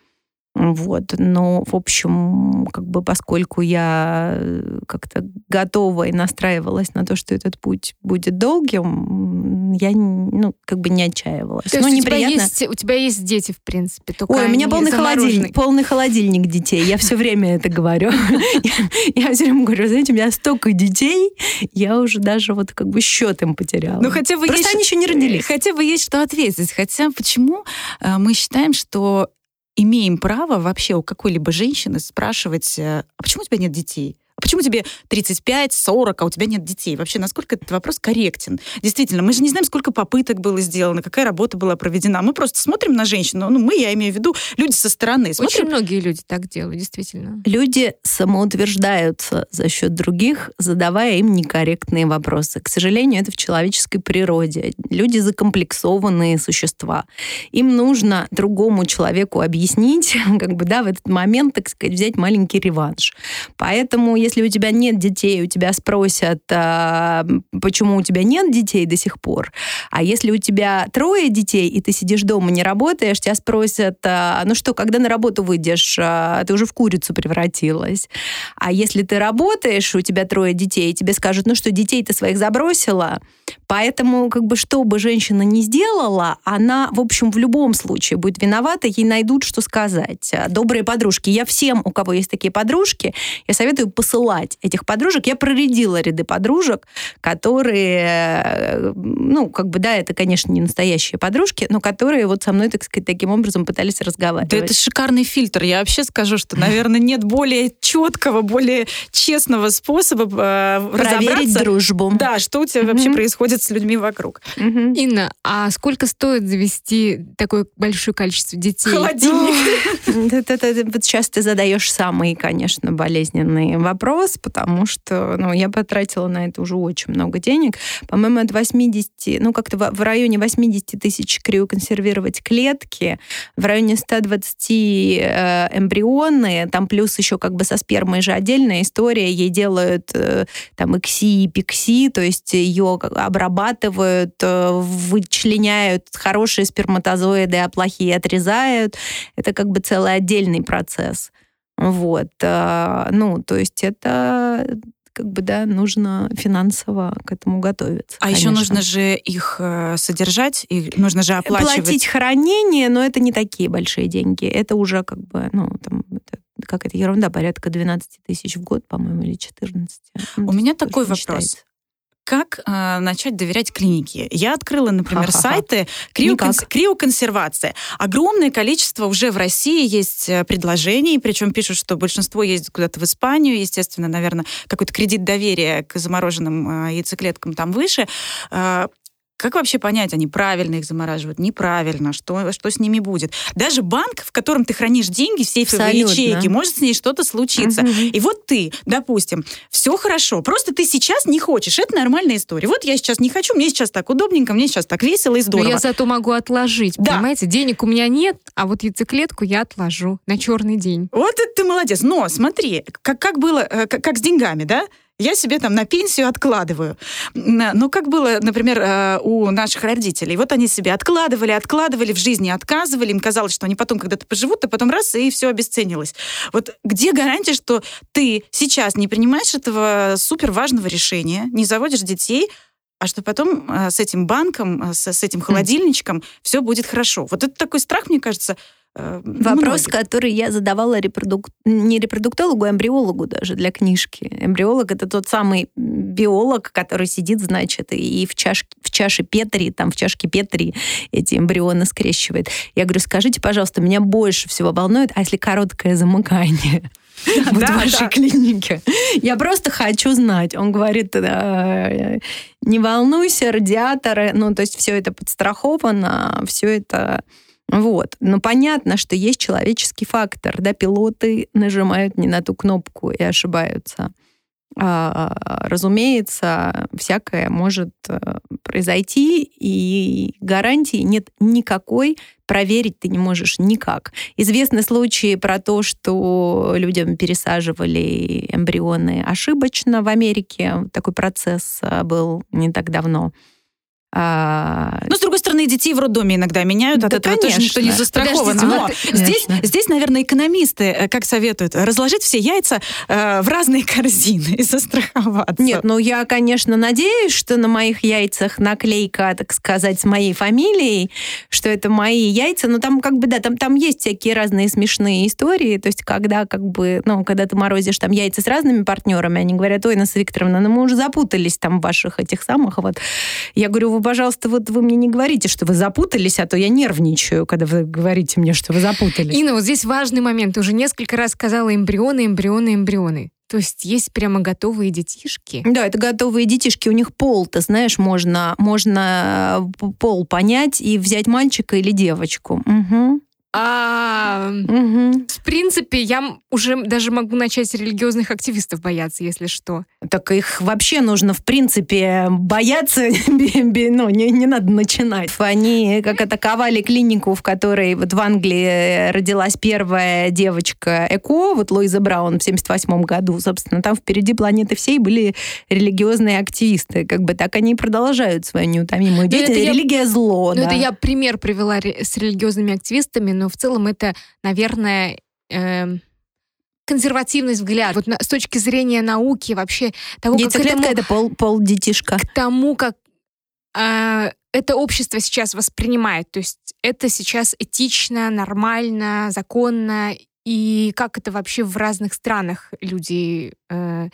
Вот. 0.55 1.15
Но, 1.19 1.65
в 1.67 1.75
общем, 1.75 2.67
как 2.73 2.87
бы 2.87 3.03
поскольку 3.03 3.61
я 3.61 4.35
э, 4.37 4.79
как-то 4.87 5.27
готова 5.49 6.05
и 6.05 6.13
настраивалась 6.13 6.95
на 6.95 7.05
то, 7.05 7.17
что 7.17 7.35
этот 7.35 7.59
путь 7.59 7.95
будет 8.03 8.39
долгим, 8.39 9.73
я 9.81 9.91
ну, 9.91 10.55
как 10.65 10.79
бы 10.79 10.91
не 10.91 11.03
отчаивалась. 11.03 11.71
То 11.73 11.81
ну, 11.81 11.89
есть 11.89 12.05
неприятно... 12.05 12.27
у, 12.27 12.31
тебя 12.31 12.43
есть, 12.45 12.69
у 12.69 12.75
тебя 12.75 12.95
есть 12.95 13.25
дети, 13.25 13.51
в 13.51 13.61
принципе, 13.63 14.13
только 14.13 14.33
Ой, 14.33 14.47
у 14.47 14.49
меня 14.49 14.69
полный 14.69 14.93
холодильник, 14.93 15.53
полный 15.55 15.83
холодильник 15.83 16.47
детей. 16.47 16.85
Я 16.85 16.99
все 16.99 17.17
время 17.17 17.57
это 17.57 17.69
говорю. 17.69 18.13
Я 19.15 19.33
все 19.33 19.45
время 19.45 19.65
говорю, 19.65 19.89
знаете, 19.89 20.13
у 20.13 20.17
меня 20.17 20.31
столько 20.31 20.73
детей, 20.73 21.31
я 21.73 21.99
уже 21.99 22.21
даже 22.21 22.55
вот 22.55 22.73
как 22.73 22.89
бы 22.89 23.01
счет 23.01 23.43
им 23.43 23.55
потеряла. 23.55 24.01
Ну, 24.01 24.11
хотя 24.11 24.37
бы 24.37 24.47
Просто 24.47 24.71
они 24.71 24.83
еще 24.83 24.97
не 24.97 25.07
родились. 25.07 25.45
Хотя 25.45 25.73
бы 25.73 25.85
есть 25.85 26.05
что 26.05 26.23
ответить. 26.23 26.73
Хотя 26.73 27.11
почему 27.11 27.65
э, 28.01 28.19
мы 28.19 28.35
считаем, 28.35 28.73
что 28.73 29.31
имеем 29.77 30.19
право 30.19 30.59
вообще 30.59 30.95
у 30.95 31.03
какой-либо 31.03 31.53
женщины 31.53 31.99
спрашивать, 31.99 32.79
э, 32.79 33.05
а 33.17 33.23
почему 33.23 33.43
у 33.43 33.47
тебя 33.47 33.59
нет 33.59 33.73
детей? 33.73 34.17
Почему 34.45 34.61
тебе 34.61 34.85
35, 35.09 35.73
40, 35.73 36.21
а 36.21 36.25
у 36.27 36.29
тебя 36.29 36.45
нет 36.45 36.63
детей? 36.65 36.97
Вообще, 36.97 37.19
насколько 37.19 37.55
этот 37.55 37.71
вопрос 37.71 37.99
корректен? 37.99 38.61
Действительно, 38.83 39.23
мы 39.23 39.33
же 39.33 39.43
не 39.43 39.49
знаем, 39.49 39.65
сколько 39.65 39.91
попыток 39.91 40.39
было 40.41 40.61
сделано, 40.61 41.01
какая 41.01 41.25
работа 41.25 41.57
была 41.57 41.77
проведена. 41.77 42.21
Мы 42.21 42.35
просто 42.35 42.61
смотрим 42.61 42.93
на 42.93 43.07
женщину, 43.07 43.49
ну, 43.49 43.59
мы, 43.59 43.75
я 43.75 43.95
имею 43.95 44.13
в 44.13 44.17
виду, 44.17 44.35
люди 44.59 44.73
со 44.73 44.91
стороны. 44.91 45.33
Смотрим... 45.33 45.61
Очень 45.61 45.69
многие 45.71 45.99
люди 45.99 46.21
так 46.27 46.47
делают, 46.47 46.79
действительно. 46.79 47.41
Люди 47.47 47.95
самоутверждаются 48.03 49.47
за 49.51 49.71
счет 49.71 49.95
других, 49.95 50.51
задавая 50.59 51.17
им 51.17 51.33
некорректные 51.33 52.05
вопросы. 52.05 52.61
К 52.61 52.69
сожалению, 52.69 53.23
это 53.23 53.31
в 53.31 53.39
человеческой 53.39 54.01
природе. 54.01 54.75
Люди 54.91 55.21
закомплексованные 55.21 56.39
существа. 56.39 57.07
Им 57.51 57.77
нужно 57.77 58.29
другому 58.31 58.85
человеку 58.85 59.41
объяснить, 59.41 60.19
как 60.39 60.53
бы, 60.53 60.67
да, 60.67 60.83
в 60.83 60.87
этот 60.87 61.09
момент, 61.09 61.55
так 61.55 61.71
сказать, 61.71 61.95
взять 61.95 62.17
маленький 62.17 62.61
реванш. 62.61 63.15
Поэтому 63.57 64.17
если 64.17 64.34
у 64.43 64.49
тебя 64.49 64.71
нет 64.71 64.99
детей, 64.99 65.43
у 65.43 65.47
тебя 65.47 65.73
спросят, 65.73 66.41
а, 66.51 67.25
почему 67.61 67.97
у 67.97 68.03
тебя 68.03 68.23
нет 68.23 68.53
детей 68.53 68.87
до 68.87 68.97
сих 68.97 69.21
пор. 69.21 69.53
А 69.91 70.03
если 70.03 70.31
у 70.31 70.37
тебя 70.37 70.87
трое 70.93 71.29
детей, 71.29 71.69
и 71.69 71.81
ты 71.81 71.93
сидишь 71.93 72.23
дома, 72.23 72.51
не 72.51 72.63
работаешь, 72.63 73.21
тебя 73.21 73.35
спросят, 73.35 73.99
а, 74.05 74.43
ну 74.45 74.55
что, 74.55 74.75
когда 74.75 74.99
на 74.99 75.09
работу 75.09 75.43
выйдешь, 75.43 75.99
а, 76.01 76.45
ты 76.45 76.55
уже 76.55 76.67
в 76.67 76.73
курицу 76.73 77.15
превратилась. 77.15 78.09
А 78.57 78.73
если 78.73 79.03
ты 79.03 79.19
работаешь, 79.19 79.95
у 79.95 80.01
тебя 80.01 80.25
трое 80.25 80.55
детей, 80.55 80.93
тебе 80.93 81.13
скажут, 81.13 81.47
ну 81.47 81.55
что, 81.55 81.71
детей 81.71 82.03
ты 82.03 82.13
своих 82.13 82.39
забросила, 82.39 83.21
Поэтому, 83.67 84.29
как 84.29 84.45
бы, 84.45 84.57
что 84.57 84.85
бы 84.85 84.99
женщина 84.99 85.43
ни 85.43 85.61
сделала, 85.61 86.39
она, 86.45 86.89
в 86.93 87.01
общем, 87.01 87.31
в 87.31 87.39
любом 87.39 87.75
случае 87.75 88.19
будет 88.19 88.41
виновата, 88.43 88.87
ей 88.87 89.05
найдут, 89.05 89.43
что 89.45 89.61
сказать. 89.61 90.33
Добрые 90.49 90.85
подружки. 90.85 91.31
Я 91.31 91.45
всем, 91.45 91.83
у 91.85 91.91
кого 91.91 92.13
есть 92.13 92.31
такие 92.31 92.51
подружки, 92.51 93.15
я 93.47 93.55
советую 93.55 93.91
посылать 93.91 94.24
этих 94.63 94.87
подружек. 94.87 95.27
Я 95.27 95.37
проредила 95.37 96.01
ряды 96.01 96.25
подружек, 96.25 96.87
которые, 97.21 98.93
ну, 98.95 99.49
как 99.51 99.69
бы, 99.69 99.79
да, 99.79 99.97
это, 99.97 100.15
конечно, 100.15 100.53
не 100.53 100.61
настоящие 100.61 101.19
подружки, 101.19 101.67
но 101.71 101.81
которые 101.81 102.27
вот 102.27 102.43
со 102.43 102.53
мной, 102.53 102.69
так 102.69 102.85
сказать, 102.85 103.07
таким 103.07 103.31
образом 103.31 103.65
пытались 103.67 104.01
разговаривать. 104.01 104.51
Да 104.51 104.57
это 104.57 104.75
шикарный 104.75 105.25
фильтр. 105.25 105.63
Я 105.65 105.79
вообще 105.79 106.05
скажу, 106.05 106.39
что, 106.39 106.57
наверное, 106.57 107.01
нет 107.01 107.25
более 107.25 107.73
четкого, 107.81 108.43
более 108.43 108.87
честного 109.11 109.71
способа 109.71 110.25
э, 110.25 110.91
Проверить 110.97 111.55
дружбу. 111.55 112.13
Да, 112.15 112.39
что 112.39 112.61
у 112.61 112.67
тебя 112.67 112.85
вообще 112.85 113.13
происходит 113.13 113.63
с 113.63 113.71
людьми 113.71 113.97
вокруг. 113.97 114.41
Угу. 114.57 114.95
Инна, 114.95 115.33
а 115.43 115.71
сколько 115.71 116.07
стоит 116.07 116.47
завести 116.49 117.21
такое 117.37 117.67
большое 117.77 118.15
количество 118.15 118.59
детей? 118.59 118.91
Холодильник. 118.91 119.55
Вот 120.95 121.05
сейчас 121.05 121.29
ты 121.29 121.43
задаешь 121.43 121.93
самый, 121.93 122.35
конечно, 122.35 122.93
болезненный 122.93 123.77
вопрос, 124.05 124.37
потому 124.39 124.87
что 124.87 125.37
ну, 125.39 125.53
я 125.53 125.69
потратила 125.69 126.29
на 126.29 126.47
это 126.47 126.61
уже 126.61 126.77
очень 126.77 127.15
много 127.15 127.39
денег. 127.39 127.79
По-моему, 128.07 128.41
от 128.41 128.53
80, 128.53 129.41
ну 129.41 129.53
как-то 129.53 129.79
в 129.79 130.01
районе 130.03 130.39
80 130.39 131.01
тысяч 131.01 131.41
криоконсервировать 131.43 132.43
клетки, 132.43 133.19
в 133.57 133.65
районе 133.65 133.97
120 133.97 134.71
э, 134.71 135.69
эмбрионы, 135.73 136.69
там 136.71 136.87
плюс 136.87 137.19
еще 137.19 137.39
как 137.39 137.55
бы 137.55 137.65
со 137.65 137.79
спермой 137.79 138.21
же 138.21 138.33
отдельная 138.33 138.83
история, 138.83 139.31
ей 139.31 139.49
делают 139.49 140.11
э, 140.15 140.45
там 140.77 140.97
икси 140.99 141.45
и 141.45 141.49
пикси, 141.49 142.11
то 142.11 142.21
есть 142.21 142.53
ее 142.53 142.99
обрабатывают, 143.01 144.35
э, 144.43 144.71
вычленяют 144.73 146.09
хорошие 146.13 146.67
сперматозоиды, 146.67 147.57
а 147.57 147.71
плохие 147.71 148.17
отрезают. 148.17 148.97
Это 149.37 149.55
как 149.55 149.69
бы 149.69 149.81
целый 149.81 150.15
отдельный 150.15 150.63
процесс. 150.63 151.31
Вот. 151.77 152.31
Э, 152.41 153.09
ну, 153.11 153.43
то 153.43 153.57
есть 153.57 153.83
это 153.85 154.79
как 155.15 155.27
бы, 155.27 155.43
да, 155.43 155.65
нужно 155.65 156.29
финансово 156.37 157.17
к 157.25 157.33
этому 157.33 157.61
готовиться. 157.61 158.19
А 158.21 158.25
конечно. 158.25 158.41
еще 158.41 158.51
нужно 158.51 158.83
же 158.83 159.15
их 159.15 159.57
э, 159.61 159.97
содержать, 159.97 160.67
и 160.69 160.93
нужно 160.97 161.23
же 161.23 161.35
оплачивать. 161.35 161.85
Платить 161.85 162.07
хранение, 162.07 162.89
но 162.89 163.03
это 163.03 163.21
не 163.21 163.33
такие 163.33 163.69
большие 163.69 164.09
деньги. 164.09 164.45
Это 164.45 164.75
уже 164.75 165.05
как 165.05 165.21
бы, 165.21 165.49
ну, 165.53 165.71
там, 165.83 166.03
это, 166.11 166.43
как 166.67 166.85
это 166.85 166.97
ерунда, 166.97 167.31
порядка 167.31 167.71
12 167.71 168.21
тысяч 168.27 168.57
в 168.57 168.63
год, 168.63 168.87
по-моему, 168.89 169.23
или 169.23 169.35
14. 169.35 170.01
У 170.37 170.53
меня 170.53 170.75
такой 170.75 171.05
вопрос. 171.05 171.19
Считается. 171.19 171.57
Как 172.25 172.61
э, 172.65 172.99
начать 173.01 173.37
доверять 173.37 173.71
клинике? 173.71 174.27
Я 174.31 174.55
открыла, 174.55 174.91
например, 174.91 175.27
Ха-ха-ха. 175.27 175.57
сайты 175.57 175.87
криоконс... 176.15 176.61
криоконсервация. 176.69 177.75
Огромное 177.99 178.51
количество 178.51 179.07
уже 179.07 179.31
в 179.31 179.37
России 179.37 179.87
есть 179.87 180.31
э, 180.31 180.43
предложений, 180.45 181.19
причем 181.19 181.53
пишут, 181.53 181.77
что 181.77 181.97
большинство 181.97 182.43
ездит 182.43 182.71
куда-то 182.71 182.99
в 182.99 183.03
Испанию, 183.03 183.61
естественно, 183.61 184.09
наверное, 184.09 184.47
какой-то 184.69 184.93
кредит 184.93 185.23
доверия 185.25 185.83
к 185.83 185.99
замороженным 185.99 186.87
э, 186.87 186.95
яйцеклеткам 186.95 187.53
там 187.53 187.73
выше. 187.73 188.09
Э, 188.51 188.89
как 189.37 189.55
вообще 189.57 189.79
понять, 189.79 190.13
они 190.13 190.27
правильно 190.27 190.77
их 190.77 190.85
замораживают, 190.85 191.39
неправильно, 191.39 192.13
что, 192.13 192.53
что 192.53 192.71
с 192.71 192.79
ними 192.79 193.01
будет? 193.01 193.33
Даже 193.55 193.83
банк, 193.83 194.23
в 194.25 194.33
котором 194.33 194.65
ты 194.65 194.75
хранишь 194.75 195.09
деньги, 195.09 195.43
в 195.43 195.49
сейфовые 195.49 196.01
ячейки, 196.01 196.49
может 196.49 196.77
с 196.77 196.81
ней 196.81 196.95
что-то 196.95 197.25
случиться. 197.25 197.83
Угу. 197.83 197.91
И 198.13 198.21
вот 198.21 198.47
ты, 198.47 198.73
допустим, 198.87 199.45
все 199.71 199.97
хорошо, 199.97 200.43
просто 200.43 200.75
ты 200.75 200.85
сейчас 200.85 201.27
не 201.27 201.39
хочешь, 201.39 201.79
это 201.79 201.95
нормальная 201.95 202.37
история. 202.37 202.69
Вот 202.69 202.85
я 202.85 202.97
сейчас 202.97 203.21
не 203.21 203.29
хочу, 203.29 203.55
мне 203.55 203.69
сейчас 203.69 203.91
так 203.91 204.09
удобненько, 204.11 204.53
мне 204.53 204.69
сейчас 204.69 204.87
так 204.87 205.03
весело 205.03 205.37
и 205.37 205.41
здорово. 205.41 205.65
Но 205.65 205.71
я 205.73 205.79
зато 205.79 206.07
могу 206.07 206.31
отложить, 206.31 206.95
да. 206.99 207.15
понимаете? 207.15 207.47
Денег 207.47 207.83
у 207.83 207.87
меня 207.87 208.09
нет, 208.09 208.37
а 208.55 208.67
вот 208.67 208.83
яйцеклетку 208.83 209.45
я 209.45 209.63
отложу 209.63 210.19
на 210.27 210.39
черный 210.39 210.77
день. 210.77 211.09
Вот 211.13 211.35
это 211.35 211.55
ты 211.57 211.65
молодец. 211.65 212.03
Но 212.03 212.29
смотри, 212.29 212.85
как, 213.03 213.19
как 213.19 213.39
было, 213.39 213.61
э, 213.61 213.87
как, 213.87 214.03
как 214.03 214.19
с 214.19 214.21
деньгами, 214.21 214.65
да? 214.65 214.85
Я 215.19 215.35
себе 215.35 215.59
там 215.61 215.75
на 215.75 215.85
пенсию 215.85 216.29
откладываю. 216.29 216.97
Ну, 217.35 217.89
как 217.89 218.09
было, 218.09 218.39
например, 218.41 218.81
э, 218.81 219.19
у 219.23 219.51
наших 219.51 219.85
родителей. 219.85 220.37
Вот 220.37 220.51
они 220.51 220.67
себе 220.67 220.93
откладывали, 220.93 221.53
откладывали, 221.53 222.13
в 222.13 222.19
жизни 222.19 222.51
отказывали, 222.51 223.11
им 223.11 223.21
казалось, 223.21 223.53
что 223.53 223.67
они 223.67 223.77
потом 223.77 223.99
когда-то 223.99 224.27
поживут, 224.27 224.65
а 224.65 224.69
потом 224.69 224.91
раз, 224.91 225.15
и 225.15 225.31
все 225.31 225.49
обесценилось. 225.49 226.15
Вот 226.53 226.77
где 226.83 227.13
гарантия, 227.13 227.55
что 227.55 227.83
ты 228.13 228.45
сейчас 228.51 228.97
не 228.97 229.07
принимаешь 229.07 229.55
этого 229.55 230.15
супер 230.17 230.51
важного 230.51 230.89
решения, 230.89 231.49
не 231.53 231.65
заводишь 231.65 232.01
детей, 232.01 232.49
а 232.99 233.07
что 233.07 233.23
потом 233.23 233.71
э, 233.71 233.91
с 233.91 234.01
этим 234.01 234.27
банком, 234.27 234.91
э, 234.91 234.95
с, 234.95 235.07
с 235.07 235.23
этим 235.23 235.41
холодильничком 235.41 236.19
mm. 236.19 236.25
все 236.43 236.61
будет 236.61 236.87
хорошо. 236.87 237.27
Вот 237.31 237.45
это 237.45 237.55
такой 237.55 237.81
страх, 237.81 238.09
мне 238.09 238.19
кажется, 238.19 238.57
Э, 238.97 239.21
Вопрос, 239.25 239.87
многих. 239.87 239.91
который 239.91 240.33
я 240.33 240.53
задавала 240.53 241.01
репродук... 241.01 241.49
не 241.65 241.99
репродуктологу, 241.99 242.65
а 242.65 242.71
эмбриологу 242.71 243.27
даже 243.27 243.57
для 243.57 243.73
книжки. 243.73 244.29
Эмбриолог— 244.41 244.93
это 244.93 245.09
тот 245.09 245.27
самый 245.27 245.69
биолог, 245.75 246.71
который 246.73 247.07
сидит, 247.07 247.41
значит, 247.41 247.93
и 247.93 248.27
в, 248.27 248.35
чаш... 248.37 248.65
в 248.83 248.91
чаше 248.91 249.25
Петри, 249.25 249.71
там 249.71 249.91
в 249.91 249.97
чашке 249.97 250.29
Петри 250.29 250.75
эти 251.11 251.35
эмбрионы 251.35 251.87
скрещивает. 251.87 252.49
Я 252.77 252.85
говорю, 252.85 253.01
скажите, 253.01 253.41
пожалуйста, 253.41 253.81
меня 253.81 254.01
больше 254.01 254.49
всего 254.49 254.71
волнует, 254.71 255.11
а 255.17 255.21
если 255.21 255.39
короткое 255.39 255.97
замыкание? 255.97 256.89
вот 257.51 257.61
да, 257.61 257.67
в 257.67 257.77
вашей 257.77 258.01
да. 258.01 258.09
клинике. 258.09 258.81
Я 259.23 259.37
просто 259.37 259.71
хочу 259.71 260.13
знать. 260.13 260.55
Он 260.55 260.71
говорит, 260.71 261.17
не 261.17 262.79
волнуйся, 262.79 263.51
радиаторы, 263.51 264.31
ну, 264.35 264.55
то 264.55 264.63
есть 264.63 264.77
все 264.77 264.97
это 264.97 265.13
подстраховано, 265.13 266.45
все 266.47 266.77
это 266.77 267.25
вот. 267.71 268.17
Но 268.21 268.41
понятно, 268.41 268.97
что 268.97 269.17
есть 269.17 269.41
человеческий 269.41 270.05
фактор. 270.05 270.57
Да, 270.61 270.73
пилоты 270.73 271.49
нажимают 271.55 272.17
не 272.17 272.29
на 272.29 272.43
ту 272.43 272.55
кнопку 272.55 273.11
и 273.11 273.23
ошибаются. 273.23 274.13
а, 274.77 275.69
разумеется, 275.69 276.89
всякое 276.97 277.49
может 277.49 277.95
э, 278.09 278.39
произойти, 278.65 279.43
и 279.43 280.35
гарантии 280.41 280.97
нет 280.97 281.31
никакой, 281.39 282.19
проверить 282.47 282.99
ты 282.99 283.09
не 283.09 283.19
можешь 283.19 283.61
никак. 283.61 284.13
Известны 284.37 284.83
случаи 284.83 285.37
про 285.37 285.61
то, 285.61 285.83
что 285.83 286.75
людям 286.77 287.17
пересаживали 287.17 288.49
эмбрионы 288.53 289.23
ошибочно 289.25 290.03
в 290.03 290.09
Америке. 290.09 290.85
Такой 290.93 291.15
процесс 291.15 291.79
э, 291.83 292.03
был 292.03 292.43
не 292.51 292.73
так 292.73 292.91
давно. 292.91 293.33
А... 294.17 295.01
Ну, 295.09 295.17
с 295.17 295.21
другой 295.21 295.41
стороны, 295.41 295.67
детей 295.67 295.93
в 295.93 295.99
роддоме 295.99 296.37
иногда 296.37 296.63
меняют, 296.63 297.01
да, 297.01 297.09
от 297.09 297.15
этого 297.15 297.35
конечно. 297.35 297.51
тоже 297.51 297.67
никто 297.67 297.81
не 297.81 297.91
застрахован. 297.91 298.57
Но 298.63 298.89
здесь, 299.13 299.45
здесь, 299.65 299.89
наверное, 299.89 300.23
экономисты 300.23 300.85
э, 300.85 301.09
как 301.09 301.25
советуют? 301.25 301.75
Разложить 301.75 302.23
все 302.23 302.39
яйца 302.39 302.81
э, 303.09 303.43
в 303.43 303.49
разные 303.49 303.85
корзины 303.87 304.55
и 304.55 304.63
застраховаться. 304.63 305.61
Нет, 305.61 305.83
ну 305.83 305.99
я, 305.99 306.25
конечно, 306.27 306.77
надеюсь, 306.77 307.33
что 307.33 307.57
на 307.57 307.67
моих 307.67 308.05
яйцах 308.05 308.61
наклейка, 308.61 309.35
так 309.37 309.53
сказать, 309.53 309.99
с 309.99 310.05
моей 310.05 310.33
фамилией, 310.33 311.11
что 311.49 311.69
это 311.69 311.91
мои 311.91 312.29
яйца, 312.29 312.69
но 312.69 312.79
там 312.79 313.01
как 313.01 313.15
бы, 313.19 313.27
да, 313.27 313.41
там, 313.41 313.57
там 313.57 313.75
есть 313.75 314.01
всякие 314.01 314.35
разные 314.35 314.69
смешные 314.69 315.27
истории, 315.27 315.77
то 315.79 315.89
есть 315.89 316.05
когда 316.05 316.47
как 316.47 316.63
бы, 316.65 317.03
ну, 317.05 317.25
когда 317.25 317.47
ты 317.47 317.57
морозишь 317.57 317.99
там 317.99 318.13
яйца 318.13 318.43
с 318.43 318.47
разными 318.47 318.85
партнерами, 318.85 319.41
они 319.41 319.55
говорят, 319.55 319.85
ой, 319.87 319.95
Инесса 319.95 320.21
Викторовна, 320.21 320.61
ну 320.61 320.69
мы 320.69 320.83
уже 320.83 320.95
запутались 320.95 321.59
там 321.59 321.81
в 321.81 321.83
ваших 321.83 322.21
этих 322.21 322.45
самых, 322.45 322.79
вот. 322.79 322.95
Я 323.57 323.69
говорю, 323.69 324.04
пожалуйста, 324.05 324.49
вот 324.49 324.71
вы 324.71 324.83
мне 324.83 324.97
не 324.97 325.09
говорите, 325.09 325.49
что 325.49 325.67
вы 325.67 325.75
запутались, 325.75 326.39
а 326.39 326.47
то 326.47 326.57
я 326.57 326.69
нервничаю, 326.69 327.47
когда 327.47 327.67
вы 327.67 327.85
говорите 327.85 328.41
мне, 328.41 328.53
что 328.53 328.73
вы 328.73 328.81
запутались. 328.81 329.37
Инна, 329.37 329.55
вот 329.55 329.63
здесь 329.63 329.85
важный 329.85 330.21
момент. 330.21 330.55
Ты 330.55 330.61
уже 330.61 330.73
несколько 330.73 331.17
раз 331.17 331.33
сказала 331.33 331.75
эмбрионы, 331.75 332.27
эмбрионы, 332.27 332.75
эмбрионы. 332.75 333.31
То 333.49 333.59
есть 333.59 333.85
есть 333.85 334.13
прямо 334.13 334.41
готовые 334.41 334.91
детишки? 334.91 335.63
Да, 335.65 335.87
это 335.87 335.99
готовые 335.99 336.47
детишки. 336.47 336.89
У 336.89 336.93
них 336.93 337.15
пол, 337.15 337.47
ты 337.47 337.61
знаешь, 337.61 337.99
можно, 337.99 338.55
можно 338.59 339.71
э, 339.81 339.87
пол 339.99 340.27
понять 340.27 340.81
и 340.81 340.99
взять 340.99 341.27
мальчика 341.27 341.77
или 341.77 341.91
девочку. 341.91 342.63
Угу. 342.65 343.21
А, 343.57 344.51
угу. 344.51 345.25
В 345.29 345.45
принципе, 345.45 346.03
я 346.03 346.39
уже 346.51 346.83
даже 346.83 347.13
могу 347.13 347.37
начать 347.37 347.73
религиозных 347.73 348.33
активистов 348.33 348.81
бояться, 348.81 349.23
если 349.23 349.47
что. 349.47 349.85
Так 350.11 350.33
их 350.33 350.61
вообще 350.61 351.01
нужно, 351.01 351.35
в 351.35 351.45
принципе, 351.45 352.27
бояться, 352.31 353.03
ну, 353.29 354.09
не, 354.09 354.31
не 354.31 354.47
надо 354.47 354.73
начинать. 354.73 355.31
Они 355.39 356.03
как 356.03 356.21
атаковали 356.21 356.83
клинику, 356.83 357.35
в 357.35 357.43
которой 357.43 357.95
вот 357.95 358.13
в 358.13 358.19
Англии 358.19 359.13
родилась 359.13 359.57
первая 359.57 360.31
девочка 360.31 361.07
ЭКО, 361.09 361.55
вот 361.55 361.71
Луиза 361.71 362.01
Браун 362.01 362.41
в 362.41 362.43
78 362.43 363.03
году, 363.03 363.39
собственно, 363.39 363.83
там 363.83 363.95
впереди 363.95 364.35
планеты 364.35 364.75
всей 364.75 364.99
были 364.99 365.37
религиозные 365.69 366.41
активисты. 366.41 367.07
Как 367.07 367.23
бы 367.23 367.35
так 367.35 367.55
они 367.55 367.73
и 367.73 367.77
продолжают 367.77 368.47
свою 368.47 368.69
неутомимую 368.69 369.29
деятельность. 369.29 369.69
Религия 369.69 369.99
я, 369.99 370.07
зло, 370.07 370.55
ну, 370.55 370.63
да. 370.63 370.67
Это 370.67 370.75
я 370.75 370.91
пример 370.91 371.39
привела 371.39 371.77
с 371.79 372.17
религиозными 372.17 372.75
активистами, 372.75 373.31
но 373.31 373.44
но 373.45 373.51
в 373.51 373.57
целом 373.59 373.87
это, 373.87 374.15
наверное, 374.43 375.19
э, 375.51 375.99
консервативный 376.87 377.53
взгляд. 377.53 377.95
Вот 377.95 378.07
на, 378.07 378.17
с 378.19 378.27
точки 378.27 378.57
зрения 378.57 379.03
науки 379.03 379.53
вообще 379.53 379.93
того, 380.23 380.39
как 380.39 380.55
этому, 380.57 380.83
это 380.83 381.05
пол, 381.05 381.29
пол 381.29 381.61
детишка. 381.61 382.17
К 382.19 382.33
тому, 382.33 382.75
как 382.75 382.97
э, 383.77 384.31
это 384.53 384.77
общество 384.77 385.21
сейчас 385.21 385.53
воспринимает. 385.53 386.31
То 386.31 386.39
есть 386.39 386.75
это 386.83 387.11
сейчас 387.11 387.55
этично, 387.59 388.31
нормально, 388.31 389.29
законно. 389.31 390.15
И 390.47 390.95
как 390.97 391.19
это 391.19 391.31
вообще 391.31 391.65
в 391.65 391.77
разных 391.77 392.15
странах 392.15 392.73
люди 392.81 393.53
э, 393.69 394.09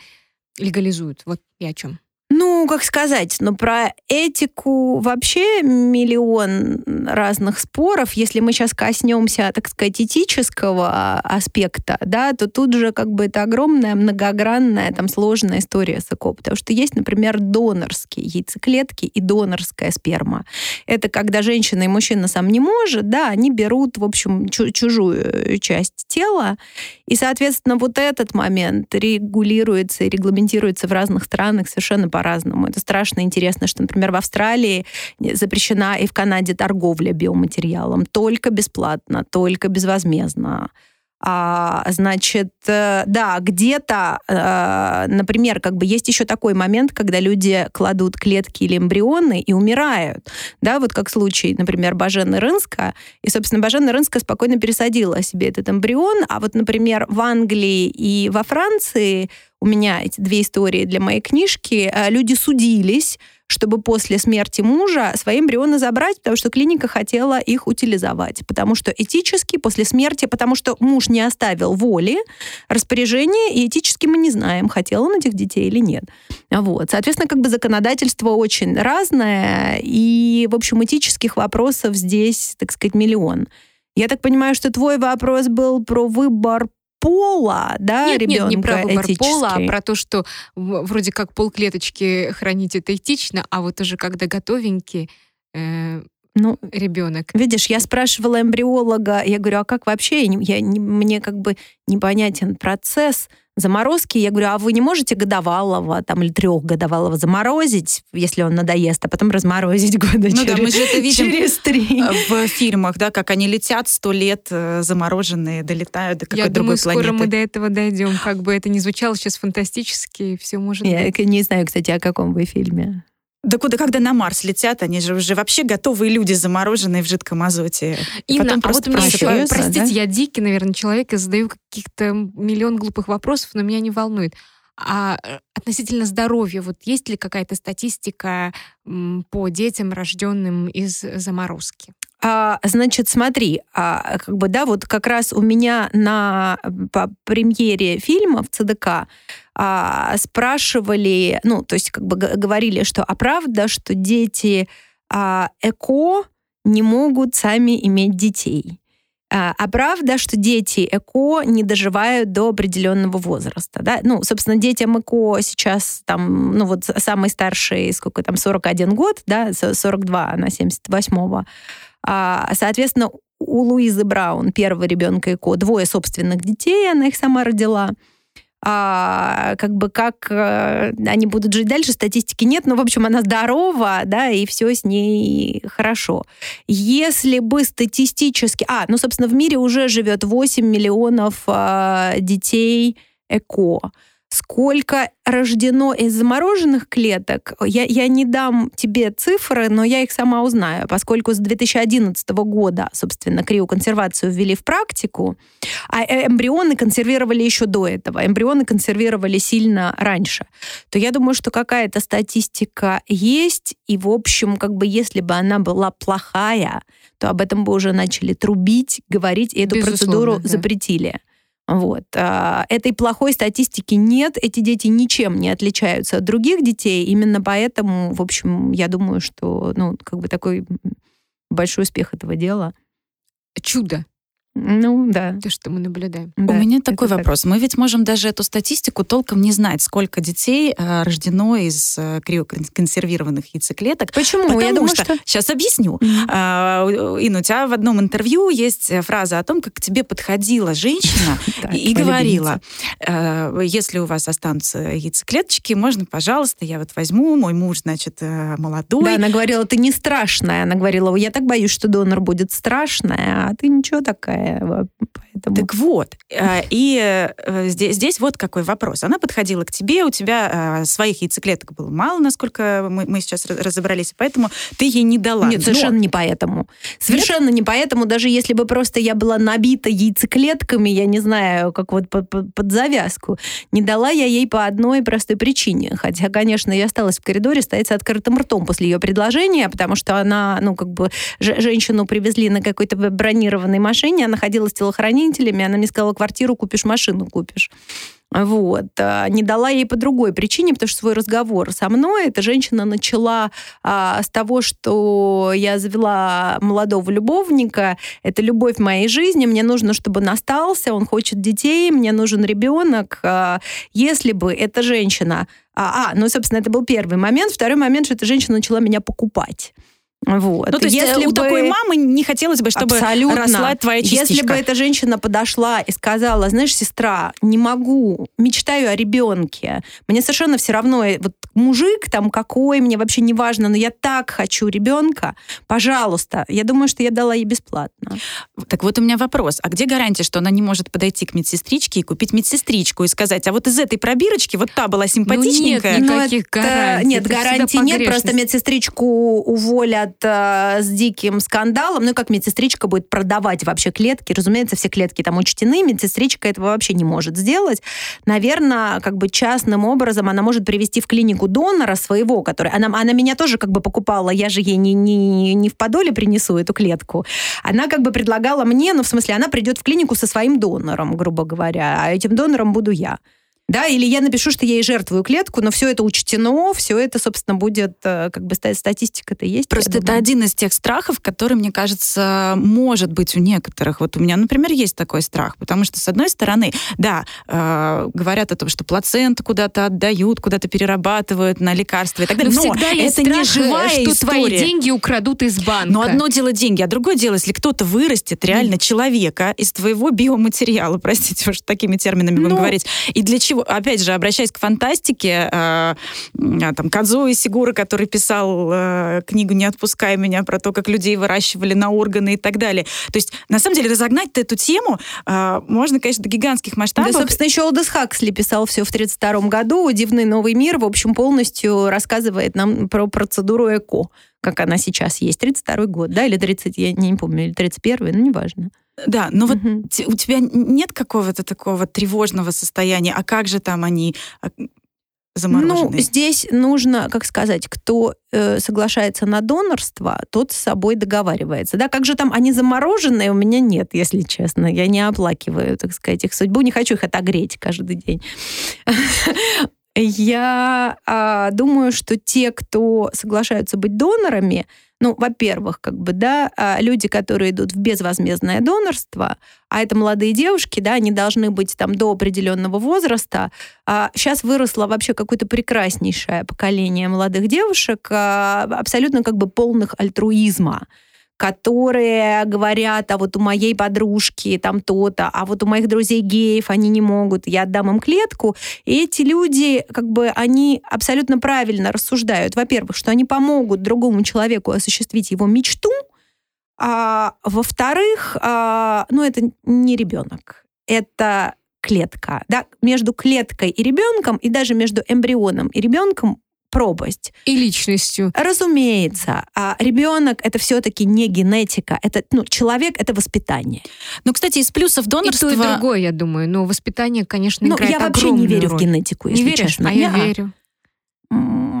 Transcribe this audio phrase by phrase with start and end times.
[0.57, 1.21] легализуют.
[1.25, 1.99] Вот я о чем.
[2.29, 8.13] Ну, как сказать, но про этику вообще миллион разных споров.
[8.13, 13.43] Если мы сейчас коснемся, так сказать, этического аспекта, да, то тут же как бы это
[13.43, 16.33] огромная, многогранная, там сложная история с ЭКО.
[16.33, 20.45] Потому что есть, например, донорские яйцеклетки и донорская сперма.
[20.85, 26.05] Это когда женщина и мужчина сам не может, да, они берут, в общем, чужую часть
[26.07, 26.57] тела.
[27.07, 32.67] И, соответственно, вот этот момент регулируется и регламентируется в разных странах совершенно по по-разному.
[32.67, 34.85] Это страшно интересно, что, например, в Австралии
[35.19, 40.69] запрещена и в Канаде торговля биоматериалом только бесплатно, только безвозмездно.
[41.23, 47.67] А, значит, э, да, где-то, э, например, как бы есть еще такой момент, когда люди
[47.73, 50.29] кладут клетки или эмбрионы и умирают.
[50.61, 52.95] Да, вот как случай, например, Бажены Рынска.
[53.21, 56.25] И, собственно, Бажена Рынска спокойно пересадила себе этот эмбрион.
[56.27, 59.29] А вот, например, в Англии и во Франции
[59.61, 63.19] у меня эти две истории для моей книжки, э, люди судились
[63.51, 68.41] чтобы после смерти мужа свои эмбрионы забрать, потому что клиника хотела их утилизовать.
[68.47, 72.17] Потому что этически после смерти, потому что муж не оставил воли,
[72.69, 76.05] распоряжения, и этически мы не знаем, хотел он этих детей или нет.
[76.49, 76.91] Вот.
[76.91, 83.47] Соответственно, как бы законодательство очень разное, и, в общем, этических вопросов здесь, так сказать, миллион.
[83.95, 86.67] Я так понимаю, что твой вопрос был про выбор
[87.01, 90.23] пола, да, нет, ребенка нет, не про выбор пола, а про то, что
[90.55, 95.09] вроде как полклеточки хранить это этично, а вот уже когда готовенький,
[95.53, 96.03] э,
[96.35, 97.31] ну, ребенок.
[97.33, 100.23] Видишь, я спрашивала эмбриолога, я говорю, а как вообще?
[100.23, 101.57] Я, я, мне как бы
[101.87, 104.17] непонятен процесс заморозки.
[104.17, 109.09] Я говорю, а вы не можете годовалого там, или трехгодовалого заморозить, если он надоест, а
[109.09, 112.01] потом разморозить года ну, через, да, мы же это видим через три?
[112.29, 116.77] В фильмах, да, как они летят сто лет э, замороженные, долетают до какой-то другой думаю,
[116.81, 117.03] планеты.
[117.03, 118.17] скоро мы до этого дойдем.
[118.23, 121.19] Как бы это ни звучало сейчас фантастически, все может Я быть.
[121.19, 123.03] не знаю, кстати, о каком вы фильме.
[123.43, 127.41] Да куда, когда на Марс летят, они же уже вообще готовые люди, замороженные в жидком
[127.41, 127.97] азоте.
[128.27, 129.85] Инна, а вот мне еще, простите, да?
[129.85, 134.35] я дикий, наверное, человек, и задаю каких-то миллион глупых вопросов, но меня не волнует.
[134.77, 141.93] А э, относительно здоровья, вот есть ли какая-то статистика по детям, рожденным из заморозки?
[142.23, 146.59] А, значит, смотри, а, как бы, да, вот как раз у меня на
[146.91, 149.07] по премьере фильма в ЦДК
[149.55, 154.69] а, спрашивали, ну, то есть как бы говорили, что а правда, что дети
[155.11, 156.23] а, эко
[156.63, 158.81] не могут сами иметь детей?
[159.33, 164.01] А, а правда, что дети ЭКО не доживают до определенного возраста, да?
[164.03, 169.53] Ну, собственно, детям ЭКО сейчас там, ну вот самый старший, сколько там, 41 год, да,
[169.53, 171.45] 42 на 78-го.
[172.05, 177.91] А, соответственно, у Луизы Браун, первого ребенка ЭКО, двое собственных детей, она их сама родила.
[178.63, 183.21] а, как бы как а, они будут жить дальше, статистики нет, но, в общем, она
[183.21, 186.23] здорова, да, и все с ней хорошо.
[186.67, 188.65] Если бы статистически...
[188.67, 192.97] А, ну, собственно, в мире уже живет 8 миллионов а, детей
[193.29, 193.91] ЭКО.
[194.33, 200.41] Сколько рождено из замороженных клеток, я, я не дам тебе цифры, но я их сама
[200.41, 205.35] узнаю, поскольку с 2011 года, собственно, криоконсервацию ввели в практику,
[205.89, 210.45] а э, эмбрионы консервировали еще до этого, эмбрионы консервировали сильно раньше,
[210.89, 215.59] то я думаю, что какая-то статистика есть, и, в общем, как бы если бы она
[215.59, 216.83] была плохая,
[217.17, 220.47] то об этом бы уже начали трубить, говорить, и эту Безусловно, процедуру да.
[220.47, 221.19] запретили.
[221.67, 222.03] Вот.
[222.15, 228.13] А, этой плохой статистики нет, эти дети ничем не отличаются от других детей, именно поэтому,
[228.13, 230.65] в общем, я думаю, что, ну, как бы такой
[231.49, 232.73] большой успех этого дела.
[233.61, 234.05] Чудо.
[234.53, 235.37] Ну, да.
[235.41, 236.33] То, что мы наблюдаем.
[236.35, 237.43] Да, У меня такой вопрос.
[237.43, 237.51] Так.
[237.51, 242.19] Мы ведь можем даже эту статистику толком не знать, сколько детей э, рождено из э,
[242.25, 244.11] криоконсервированных яйцеклеток.
[244.11, 244.43] Почему?
[244.43, 245.05] Потому Я думаю, что...
[245.05, 245.17] что...
[245.23, 245.97] Сейчас объясню.
[246.01, 247.17] Mm-hmm.
[247.17, 250.73] Э, Инна, у тебя в одном интервью есть фраза о том, как к тебе подходила
[250.73, 251.39] женщина
[251.73, 252.59] и говорила,
[252.99, 258.55] э, если у вас останутся яйцеклеточки, можно, пожалуйста, я вот возьму, мой муж, значит, э,
[258.57, 259.03] молодой.
[259.05, 260.63] Да, она говорила, ты не страшная.
[260.63, 264.87] Она говорила, я так боюсь, что донор будет страшная, а ты ничего такая такая.
[265.33, 265.55] Поэтому...
[265.55, 269.03] Так вот, э, и э, здесь, здесь вот какой вопрос.
[269.03, 273.45] Она подходила к тебе, у тебя э, своих яйцеклеток было мало, насколько мы, мы сейчас
[273.45, 275.47] разобрались, поэтому ты ей не дала.
[275.47, 275.99] Нет, совершенно Но...
[275.99, 276.67] не поэтому.
[276.99, 277.55] Совершенно Нет?
[277.55, 278.05] не поэтому.
[278.05, 282.71] Даже если бы просто я была набита яйцеклетками, я не знаю, как вот под, под
[282.71, 283.37] завязку,
[283.71, 285.95] не дала я ей по одной простой причине.
[285.95, 290.17] Хотя, конечно, я осталась в коридоре стоять с открытым ртом после ее предложения, потому что
[290.17, 295.87] она, ну, как бы, женщину привезли на какой-то бронированной машине, находила с телохранителями, она мне
[295.87, 297.69] сказала, квартиру купишь, машину купишь.
[298.33, 298.87] Вот.
[298.97, 302.85] А, не дала ей по другой причине, потому что свой разговор со мной эта женщина
[302.85, 303.51] начала
[303.83, 310.21] а, с того, что я завела молодого любовника, это любовь моей жизни, мне нужно, чтобы
[310.21, 313.19] он остался, он хочет детей, мне нужен ребенок.
[313.23, 313.59] А,
[313.93, 315.47] если бы эта женщина...
[315.73, 317.53] А, а, ну, собственно, это был первый момент.
[317.53, 319.73] Второй момент, что эта женщина начала меня покупать.
[320.25, 320.69] Вот.
[320.71, 321.35] Ну, то есть если у бы...
[321.35, 323.41] такой мамы не хотелось бы, чтобы Абсолютно.
[323.41, 324.33] росла твоя частичка.
[324.33, 330.21] Если бы эта женщина подошла и сказала, знаешь, сестра, не могу, мечтаю о ребенке, мне
[330.21, 334.29] совершенно все равно, э, вот мужик там какой, мне вообще не важно, но я так
[334.29, 336.45] хочу ребенка, пожалуйста.
[336.47, 338.17] Я думаю, что я дала ей бесплатно.
[338.67, 342.01] Так вот у меня вопрос, а где гарантия, что она не может подойти к медсестричке
[342.01, 345.97] и купить медсестричку и сказать, а вот из этой пробирочки вот та была симпатичненькая?
[345.97, 346.61] Ну, нет никаких это...
[346.61, 347.07] гарантий.
[347.07, 349.05] Нет, гарантий нет, просто медсестричку
[349.41, 352.03] уволят э, с диким скандалом.
[352.03, 354.33] Ну и как медсестричка будет продавать вообще клетки?
[354.33, 357.81] Разумеется, все клетки там учтены, медсестричка этого вообще не может сделать.
[358.25, 362.71] Наверное, как бы частным образом она может привести в клинику донора своего, который...
[362.71, 366.11] Она, она меня тоже как бы покупала, я же ей не, не, не в подоле
[366.11, 367.25] принесу эту клетку.
[367.63, 371.15] Она как бы предлагала мне, ну в смысле, она придет в клинику со своим донором,
[371.15, 373.19] грубо говоря, а этим донором буду я.
[373.71, 377.19] Да, или я напишу, что я ей жертвую клетку, но все это учтено, все это,
[377.19, 379.69] собственно, будет, э, как бы статистика-то есть.
[379.69, 384.01] Просто это один из тех страхов, который, мне кажется, может быть у некоторых.
[384.01, 388.51] Вот у меня, например, есть такой страх, потому что, с одной стороны, да, э, говорят
[388.51, 392.53] о том, что плаценту куда-то отдают, куда-то перерабатывают на лекарства и так далее.
[392.53, 394.41] Но, но всегда есть это страх, не живая что история.
[394.41, 395.93] твои деньги украдут из банка.
[395.93, 398.79] Но одно дело деньги, а другое дело, если кто-то вырастет реально mm.
[398.79, 404.01] человека из твоего биоматериала, простите, уж такими терминами ну, будем говорить, и для чего опять
[404.01, 405.95] же, обращаясь к фантастике, э,
[406.75, 411.15] там, Кадзо и Сигура, который писал э, книгу «Не отпускай меня» про то, как людей
[411.15, 412.85] выращивали на органы и так далее.
[413.11, 417.11] То есть, на самом деле, разогнать эту тему э, можно, конечно, до гигантских масштабов.
[417.13, 419.91] Да, собственно, еще Олдес Хаксли писал все в 1932 году.
[419.91, 424.09] «Дивный новый мир», в общем, полностью рассказывает нам про процедуру ЭКО
[424.41, 428.25] как она сейчас есть, 32 год, да, или 30, я не помню, или 31, ну,
[428.25, 428.71] неважно.
[429.07, 429.53] Да, но угу.
[429.53, 434.49] вот у тебя нет какого-то такого тревожного состояния, а как же там они а,
[435.35, 435.89] замороженные?
[435.91, 441.77] Ну, здесь нужно, как сказать, кто э, соглашается на донорство, тот с собой договаривается.
[441.77, 444.67] Да, как же там они замороженные, у меня нет, если честно.
[444.67, 448.21] Я не оплакиваю, так сказать, их судьбу, не хочу их отогреть каждый день.
[449.95, 454.65] Я а, думаю, что те, кто соглашаются быть донорами,
[455.01, 459.37] ну, во-первых, как бы, да, а, люди, которые идут в безвозмездное донорство,
[459.67, 463.51] а это молодые девушки, да, они должны быть там до определенного возраста.
[463.85, 470.87] А сейчас выросло вообще какое-то прекраснейшее поколение молодых девушек, а, абсолютно как бы полных альтруизма
[471.41, 476.69] которые говорят, а вот у моей подружки там то-то, а вот у моих друзей геев
[476.69, 478.55] они не могут, я отдам им клетку.
[478.85, 482.55] И эти люди, как бы, они абсолютно правильно рассуждают.
[482.55, 485.89] Во-первых, что они помогут другому человеку осуществить его мечту,
[486.77, 492.43] а во-вторых, а, ну, это не ребенок, это клетка.
[492.49, 492.65] Да?
[492.83, 496.39] Между клеткой и ребенком, и даже между эмбрионом и ребенком
[496.71, 497.33] пропасть.
[497.45, 498.31] И личностью.
[498.33, 499.45] Разумеется.
[499.53, 503.83] А ребенок это все-таки не генетика, это ну, человек это воспитание.
[504.23, 505.49] Ну, кстати, из плюсов донорства...
[505.49, 506.49] И то, и другое, я думаю.
[506.49, 508.77] Но воспитание, конечно, ну, играет я вообще не верю роль.
[508.77, 509.69] в генетику, если не веришь?
[509.71, 509.89] честно.
[509.89, 510.25] А я Не-а.
[510.25, 510.53] верю.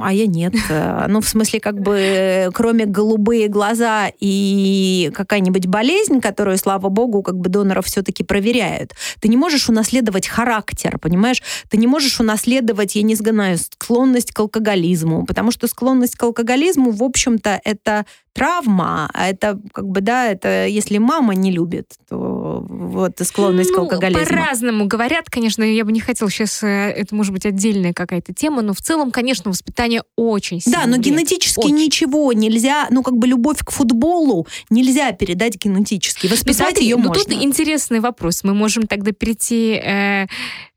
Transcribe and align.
А 0.03 0.13
я 0.13 0.27
нет. 0.27 0.53
Э, 0.69 1.05
Ну, 1.07 1.19
в 1.19 1.27
смысле, 1.27 1.59
как 1.59 1.79
бы, 1.79 1.97
э, 1.97 2.51
кроме 2.51 2.85
голубые 2.85 3.47
глаза 3.47 4.11
и 4.19 5.11
какая-нибудь 5.13 5.67
болезнь, 5.67 6.21
которую, 6.21 6.57
слава 6.57 6.89
богу, 6.89 7.21
как 7.23 7.35
бы 7.37 7.49
доноров 7.49 7.85
все-таки 7.85 8.23
проверяют, 8.23 8.93
ты 9.19 9.27
не 9.27 9.37
можешь 9.37 9.69
унаследовать 9.69 10.27
характер, 10.27 10.97
понимаешь? 10.97 11.43
Ты 11.69 11.77
не 11.77 11.87
можешь 11.87 12.19
унаследовать, 12.19 12.95
я 12.95 13.01
не 13.03 13.15
знаю, 13.15 13.57
склонность 13.57 14.31
к 14.31 14.39
алкоголизму, 14.39 15.25
потому 15.25 15.51
что 15.51 15.67
склонность 15.67 16.15
к 16.15 16.23
алкоголизму, 16.23 16.91
в 16.91 17.03
общем-то, 17.03 17.59
это 17.63 18.05
травма, 18.33 19.09
а 19.13 19.27
это 19.27 19.59
как 19.73 19.87
бы, 19.87 20.01
да, 20.01 20.27
это 20.27 20.65
если 20.67 20.97
мама 20.97 21.35
не 21.35 21.51
любит, 21.51 21.87
то 22.09 22.65
вот 22.67 23.13
склонность 23.23 23.71
к 23.71 23.75
Ну, 23.75 23.83
алкоголизму. 23.83 24.23
По-разному 24.23 24.85
говорят, 24.87 25.29
конечно, 25.29 25.63
я 25.63 25.83
бы 25.83 25.91
не 25.91 25.99
хотела 25.99 26.29
сейчас, 26.29 26.63
это 26.63 27.13
может 27.13 27.33
быть 27.33 27.45
отдельная 27.45 27.93
какая-то 27.93 28.33
тема, 28.33 28.61
но 28.61 28.73
в 28.73 28.81
целом, 28.81 29.11
конечно, 29.11 29.51
воспитание 29.51 30.03
очень 30.15 30.61
сильно 30.61 30.79
Да, 30.79 30.87
но 30.87 30.97
генетически 30.97 31.59
Очень. 31.59 31.75
ничего 31.75 32.31
нельзя, 32.33 32.87
ну 32.89 33.03
как 33.03 33.17
бы 33.17 33.27
любовь 33.27 33.59
к 33.59 33.71
футболу 33.71 34.47
нельзя 34.69 35.11
передать 35.11 35.55
генетически. 35.57 36.27
Ну, 36.27 36.31
Воспитать 36.31 36.55
смотри, 36.69 36.85
ее 36.85 36.95
ну 36.97 37.09
можно. 37.09 37.23
тут 37.23 37.33
интересный 37.33 37.99
вопрос. 37.99 38.43
Мы 38.43 38.53
можем 38.53 38.87
тогда 38.87 39.11
перейти 39.11 39.73
э, 39.73 40.27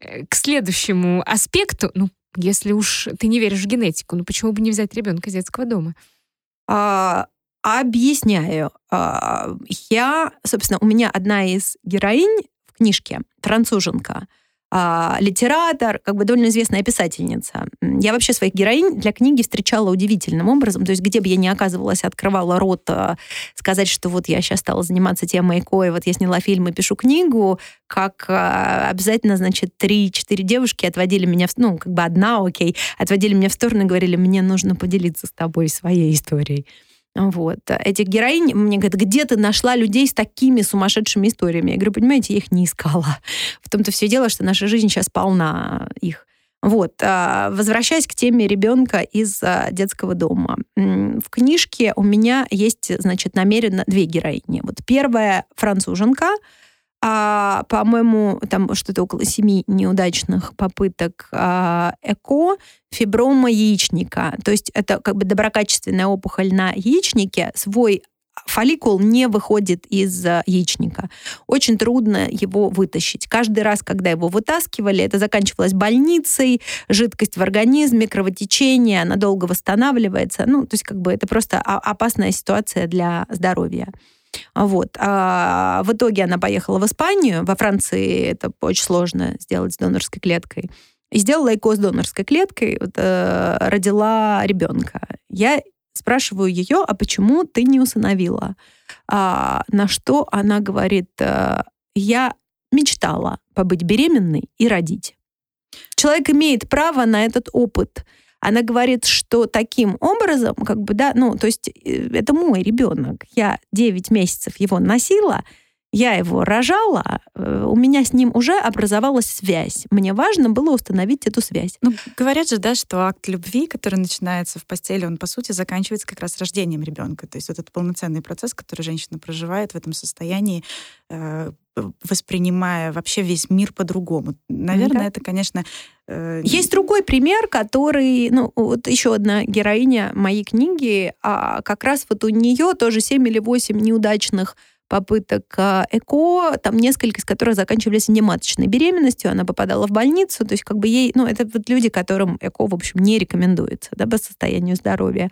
э, 0.00 0.24
к 0.28 0.34
следующему 0.34 1.22
аспекту. 1.24 1.90
Ну, 1.94 2.08
если 2.36 2.72
уж 2.72 3.08
ты 3.18 3.28
не 3.28 3.38
веришь 3.38 3.62
в 3.62 3.66
генетику, 3.66 4.16
ну 4.16 4.24
почему 4.24 4.52
бы 4.52 4.60
не 4.60 4.70
взять 4.70 4.92
ребенка 4.94 5.30
из 5.30 5.34
детского 5.34 5.66
дома? 5.66 5.94
А, 6.66 7.26
объясняю. 7.64 8.70
А, 8.90 9.56
я, 9.88 10.32
собственно, 10.44 10.78
у 10.82 10.86
меня 10.86 11.10
одна 11.10 11.44
из 11.46 11.78
героинь 11.82 12.42
в 12.66 12.76
книжке 12.76 13.20
француженка, 13.40 14.26
а, 14.70 15.16
литератор, 15.20 15.98
как 16.00 16.14
бы 16.14 16.26
довольно 16.26 16.48
известная 16.48 16.82
писательница. 16.82 17.66
Я 17.80 18.12
вообще 18.12 18.34
своих 18.34 18.52
героинь 18.52 19.00
для 19.00 19.12
книги 19.12 19.40
встречала 19.40 19.90
удивительным 19.90 20.50
образом. 20.50 20.84
То 20.84 20.90
есть 20.90 21.00
где 21.00 21.22
бы 21.22 21.28
я 21.28 21.36
ни 21.36 21.46
оказывалась, 21.46 22.04
открывала 22.04 22.58
рот 22.58 22.82
а, 22.90 23.16
сказать, 23.54 23.88
что 23.88 24.10
вот 24.10 24.28
я 24.28 24.42
сейчас 24.42 24.60
стала 24.60 24.82
заниматься 24.82 25.24
темой 25.24 25.60
ЭКО, 25.60 25.84
и 25.84 25.90
вот 25.90 26.04
я 26.04 26.12
сняла 26.12 26.40
фильм 26.40 26.68
и 26.68 26.72
пишу 26.72 26.96
книгу, 26.96 27.58
как 27.86 28.26
обязательно, 28.28 29.38
значит, 29.38 29.78
три-четыре 29.78 30.44
девушки 30.44 30.84
отводили 30.84 31.24
меня, 31.24 31.46
в, 31.46 31.56
ну, 31.56 31.78
как 31.78 31.94
бы 31.94 32.02
одна, 32.02 32.44
окей, 32.44 32.76
отводили 32.98 33.32
меня 33.32 33.48
в 33.48 33.52
сторону 33.52 33.84
и 33.84 33.86
говорили, 33.86 34.16
мне 34.16 34.42
нужно 34.42 34.76
поделиться 34.76 35.26
с 35.26 35.32
тобой 35.32 35.68
своей 35.70 36.12
историей. 36.12 36.66
Вот. 37.14 37.60
Этих 37.68 38.06
героинь 38.06 38.54
мне 38.54 38.78
говорят, 38.78 39.00
где 39.00 39.24
ты 39.24 39.36
нашла 39.36 39.76
людей 39.76 40.06
с 40.06 40.12
такими 40.12 40.62
сумасшедшими 40.62 41.28
историями? 41.28 41.70
Я 41.70 41.76
говорю, 41.76 41.92
понимаете, 41.92 42.34
я 42.34 42.38
их 42.38 42.50
не 42.50 42.64
искала. 42.64 43.18
В 43.62 43.70
том-то 43.70 43.90
все 43.92 44.08
дело, 44.08 44.28
что 44.28 44.44
наша 44.44 44.66
жизнь 44.66 44.88
сейчас 44.88 45.08
полна 45.08 45.88
их. 46.00 46.26
Вот. 46.64 46.94
а, 47.02 47.50
Возвращаясь 47.50 48.06
к 48.06 48.14
теме 48.14 48.48
ребенка 48.48 49.00
из 49.00 49.42
а, 49.42 49.68
детского 49.70 50.14
дома. 50.14 50.56
В 50.74 51.28
книжке 51.30 51.92
у 51.94 52.02
меня 52.02 52.46
есть, 52.50 52.90
значит, 53.00 53.34
намеренно 53.34 53.84
две 53.86 54.06
героини. 54.06 54.60
Вот 54.62 54.76
первая 54.86 55.44
француженка, 55.54 56.30
а, 57.06 57.64
по-моему, 57.68 58.40
там 58.48 58.74
что-то 58.74 59.02
около 59.02 59.26
семи 59.26 59.62
неудачных 59.66 60.56
попыток 60.56 61.28
а, 61.32 61.96
ЭКО, 62.00 62.56
фиброма 62.90 63.50
яичника. 63.50 64.34
То 64.42 64.52
есть 64.52 64.70
это 64.72 65.00
как 65.00 65.16
бы 65.16 65.26
доброкачественная 65.26 66.06
опухоль 66.06 66.54
на 66.54 66.72
яичнике, 66.74 67.52
свой 67.54 68.04
фолликул 68.46 69.00
не 69.00 69.28
выходит 69.28 69.84
из 69.90 70.24
а, 70.24 70.42
яичника. 70.46 71.10
Очень 71.46 71.76
трудно 71.76 72.26
его 72.30 72.70
вытащить. 72.70 73.26
Каждый 73.26 73.64
раз, 73.64 73.82
когда 73.82 74.08
его 74.08 74.28
вытаскивали, 74.28 75.04
это 75.04 75.18
заканчивалось 75.18 75.74
больницей, 75.74 76.62
жидкость 76.88 77.36
в 77.36 77.42
организме, 77.42 78.08
кровотечение, 78.08 79.02
она 79.02 79.16
долго 79.16 79.44
восстанавливается. 79.44 80.44
Ну, 80.46 80.62
то 80.62 80.72
есть 80.72 80.84
как 80.84 80.98
бы 80.98 81.12
это 81.12 81.26
просто 81.26 81.60
опасная 81.60 82.32
ситуация 82.32 82.86
для 82.86 83.26
здоровья. 83.28 83.88
Вот. 84.54 84.96
А 84.98 85.82
в 85.84 85.92
итоге 85.92 86.24
она 86.24 86.38
поехала 86.38 86.78
в 86.78 86.86
Испанию. 86.86 87.44
Во 87.44 87.56
Франции 87.56 88.22
это 88.22 88.52
очень 88.60 88.84
сложно 88.84 89.36
сделать 89.38 89.74
с 89.74 89.76
донорской 89.76 90.20
клеткой. 90.20 90.70
И 91.10 91.18
сделала 91.18 91.54
ЭКО 91.54 91.76
с 91.76 91.78
донорской 91.78 92.24
клеткой, 92.24 92.76
вот, 92.80 92.92
э, 92.96 93.56
родила 93.60 94.44
ребенка. 94.46 95.06
Я 95.30 95.60
спрашиваю 95.92 96.52
ее, 96.52 96.84
а 96.86 96.94
почему 96.94 97.44
ты 97.44 97.62
не 97.62 97.78
усыновила? 97.80 98.56
А, 99.06 99.62
на 99.68 99.86
что 99.86 100.26
она 100.32 100.60
говорит, 100.60 101.10
э, 101.20 101.62
я 101.94 102.34
мечтала 102.72 103.38
побыть 103.54 103.82
беременной 103.82 104.50
и 104.58 104.66
родить. 104.66 105.16
Человек 105.94 106.30
имеет 106.30 106.68
право 106.68 107.04
на 107.04 107.24
этот 107.24 107.48
опыт. 107.52 108.04
Она 108.44 108.62
говорит, 108.62 109.06
что 109.06 109.46
таким 109.46 109.96
образом, 110.00 110.54
как 110.54 110.80
бы, 110.82 110.94
да, 110.94 111.12
ну, 111.14 111.34
то 111.36 111.46
есть 111.46 111.68
э, 111.68 112.08
это 112.12 112.34
мой 112.34 112.62
ребенок. 112.62 113.24
Я 113.34 113.58
9 113.72 114.10
месяцев 114.10 114.60
его 114.60 114.78
носила, 114.78 115.42
я 115.96 116.14
его 116.14 116.44
рожала, 116.44 117.20
э, 117.34 117.64
у 117.66 117.76
меня 117.76 118.04
с 118.04 118.12
ним 118.12 118.32
уже 118.34 118.58
образовалась 118.58 119.26
связь. 119.26 119.86
Мне 119.90 120.12
важно 120.12 120.50
было 120.50 120.74
установить 120.74 121.26
эту 121.26 121.40
связь. 121.40 121.78
Ну, 121.82 121.92
говорят 122.16 122.48
же, 122.48 122.58
да, 122.58 122.74
что 122.74 123.06
акт 123.06 123.28
любви, 123.28 123.66
который 123.66 123.94
начинается 123.94 124.58
в 124.58 124.66
постели, 124.66 125.06
он, 125.06 125.18
по 125.18 125.26
сути, 125.26 125.52
заканчивается 125.52 126.06
как 126.06 126.20
раз 126.20 126.36
рождением 126.38 126.82
ребенка. 126.82 127.26
То 127.28 127.38
есть 127.38 127.48
вот 127.48 127.60
этот 127.60 127.72
полноценный 127.72 128.22
процесс, 128.22 128.54
который 128.54 128.82
женщина 128.82 129.18
проживает 129.18 129.72
в 129.72 129.76
этом 129.76 129.92
состоянии, 129.92 130.64
э, 131.10 131.52
воспринимая 132.08 132.92
вообще 132.92 133.22
весь 133.22 133.50
мир 133.50 133.72
по-другому. 133.72 134.34
Наверное, 134.48 135.02
Да. 135.02 135.06
это, 135.06 135.20
конечно... 135.20 135.64
э, 136.06 136.42
Есть 136.44 136.70
другой 136.70 137.02
пример, 137.02 137.48
который, 137.48 138.30
ну, 138.30 138.52
вот 138.54 138.86
еще 138.86 139.14
одна 139.14 139.44
героиня 139.44 140.12
моей 140.14 140.44
книги, 140.44 141.12
а 141.22 141.62
как 141.62 141.84
раз 141.84 142.06
вот 142.08 142.24
у 142.24 142.28
нее 142.28 142.74
тоже 142.74 143.00
7 143.00 143.26
или 143.26 143.38
8 143.38 143.78
неудачных 143.78 144.56
попыток 144.86 145.52
а, 145.56 145.86
ЭКО, 145.90 146.58
там 146.62 146.76
несколько 146.76 147.18
из 147.18 147.24
которых 147.24 147.54
заканчивались 147.56 148.08
нематочной 148.08 148.66
беременностью, 148.66 149.30
она 149.30 149.44
попадала 149.44 149.86
в 149.88 149.90
больницу, 149.90 150.44
то 150.46 150.52
есть 150.52 150.62
как 150.62 150.78
бы 150.78 150.86
ей, 150.86 151.10
ну, 151.14 151.26
это 151.26 151.48
вот 151.52 151.68
люди, 151.68 151.88
которым 151.88 152.36
ЭКО, 152.40 152.66
в 152.68 152.74
общем, 152.74 153.00
не 153.00 153.18
рекомендуется, 153.18 153.90
да, 153.96 154.06
по 154.06 154.18
состоянию 154.18 154.76
здоровья. 154.76 155.30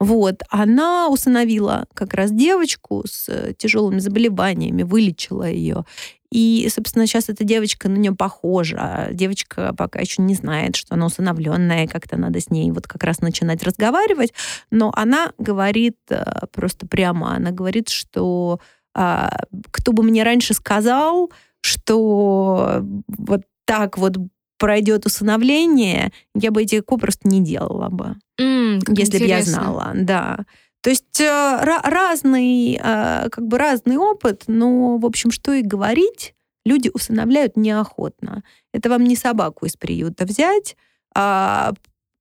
Вот, 0.00 0.42
она 0.48 1.08
усыновила 1.08 1.86
как 1.92 2.14
раз 2.14 2.32
девочку 2.32 3.04
с 3.06 3.28
э, 3.28 3.52
тяжелыми 3.56 3.98
заболеваниями, 3.98 4.82
вылечила 4.82 5.48
ее. 5.48 5.84
И, 6.32 6.66
собственно, 6.74 7.06
сейчас 7.06 7.28
эта 7.28 7.44
девочка 7.44 7.88
на 7.90 7.96
нее 7.96 8.12
похожа. 8.12 9.08
Девочка 9.12 9.74
пока 9.76 10.00
еще 10.00 10.22
не 10.22 10.34
знает, 10.34 10.76
что 10.76 10.94
она 10.94 11.06
усыновленная, 11.06 11.86
как-то 11.86 12.16
надо 12.16 12.40
с 12.40 12.50
ней 12.50 12.70
вот 12.70 12.88
как 12.88 13.04
раз 13.04 13.20
начинать 13.20 13.62
разговаривать. 13.62 14.32
Но 14.70 14.90
она 14.96 15.32
говорит 15.36 15.98
э, 16.08 16.24
просто 16.50 16.86
прямо, 16.86 17.34
она 17.34 17.50
говорит, 17.50 17.90
что 17.90 18.58
а, 18.94 19.44
кто 19.70 19.92
бы 19.92 20.02
мне 20.02 20.22
раньше 20.22 20.54
сказал, 20.54 21.30
что 21.60 22.82
вот 23.06 23.42
так 23.66 23.98
вот 23.98 24.16
пройдет 24.60 25.06
усыновление, 25.06 26.12
я 26.34 26.50
бы 26.52 26.62
эти 26.62 26.78
ЭКО 26.78 26.98
просто 26.98 27.26
не 27.26 27.42
делала 27.42 27.88
бы 27.88 28.16
как 28.84 28.96
если 28.98 29.18
бы 29.18 29.24
я 29.24 29.42
знала, 29.42 29.92
да. 29.94 30.44
То 30.82 30.90
есть 30.90 31.20
э, 31.20 31.24
ра- 31.24 31.82
разный, 31.82 32.78
э, 32.82 33.28
как 33.30 33.46
бы 33.46 33.58
разный 33.58 33.96
опыт, 33.96 34.44
но, 34.46 34.96
в 34.98 35.04
общем, 35.04 35.30
что 35.30 35.52
и 35.52 35.62
говорить, 35.62 36.34
люди 36.64 36.90
усыновляют 36.92 37.56
неохотно. 37.56 38.42
Это 38.72 38.88
вам 38.88 39.04
не 39.04 39.16
собаку 39.16 39.66
из 39.66 39.76
приюта 39.76 40.24
взять, 40.24 40.76
а, 41.14 41.72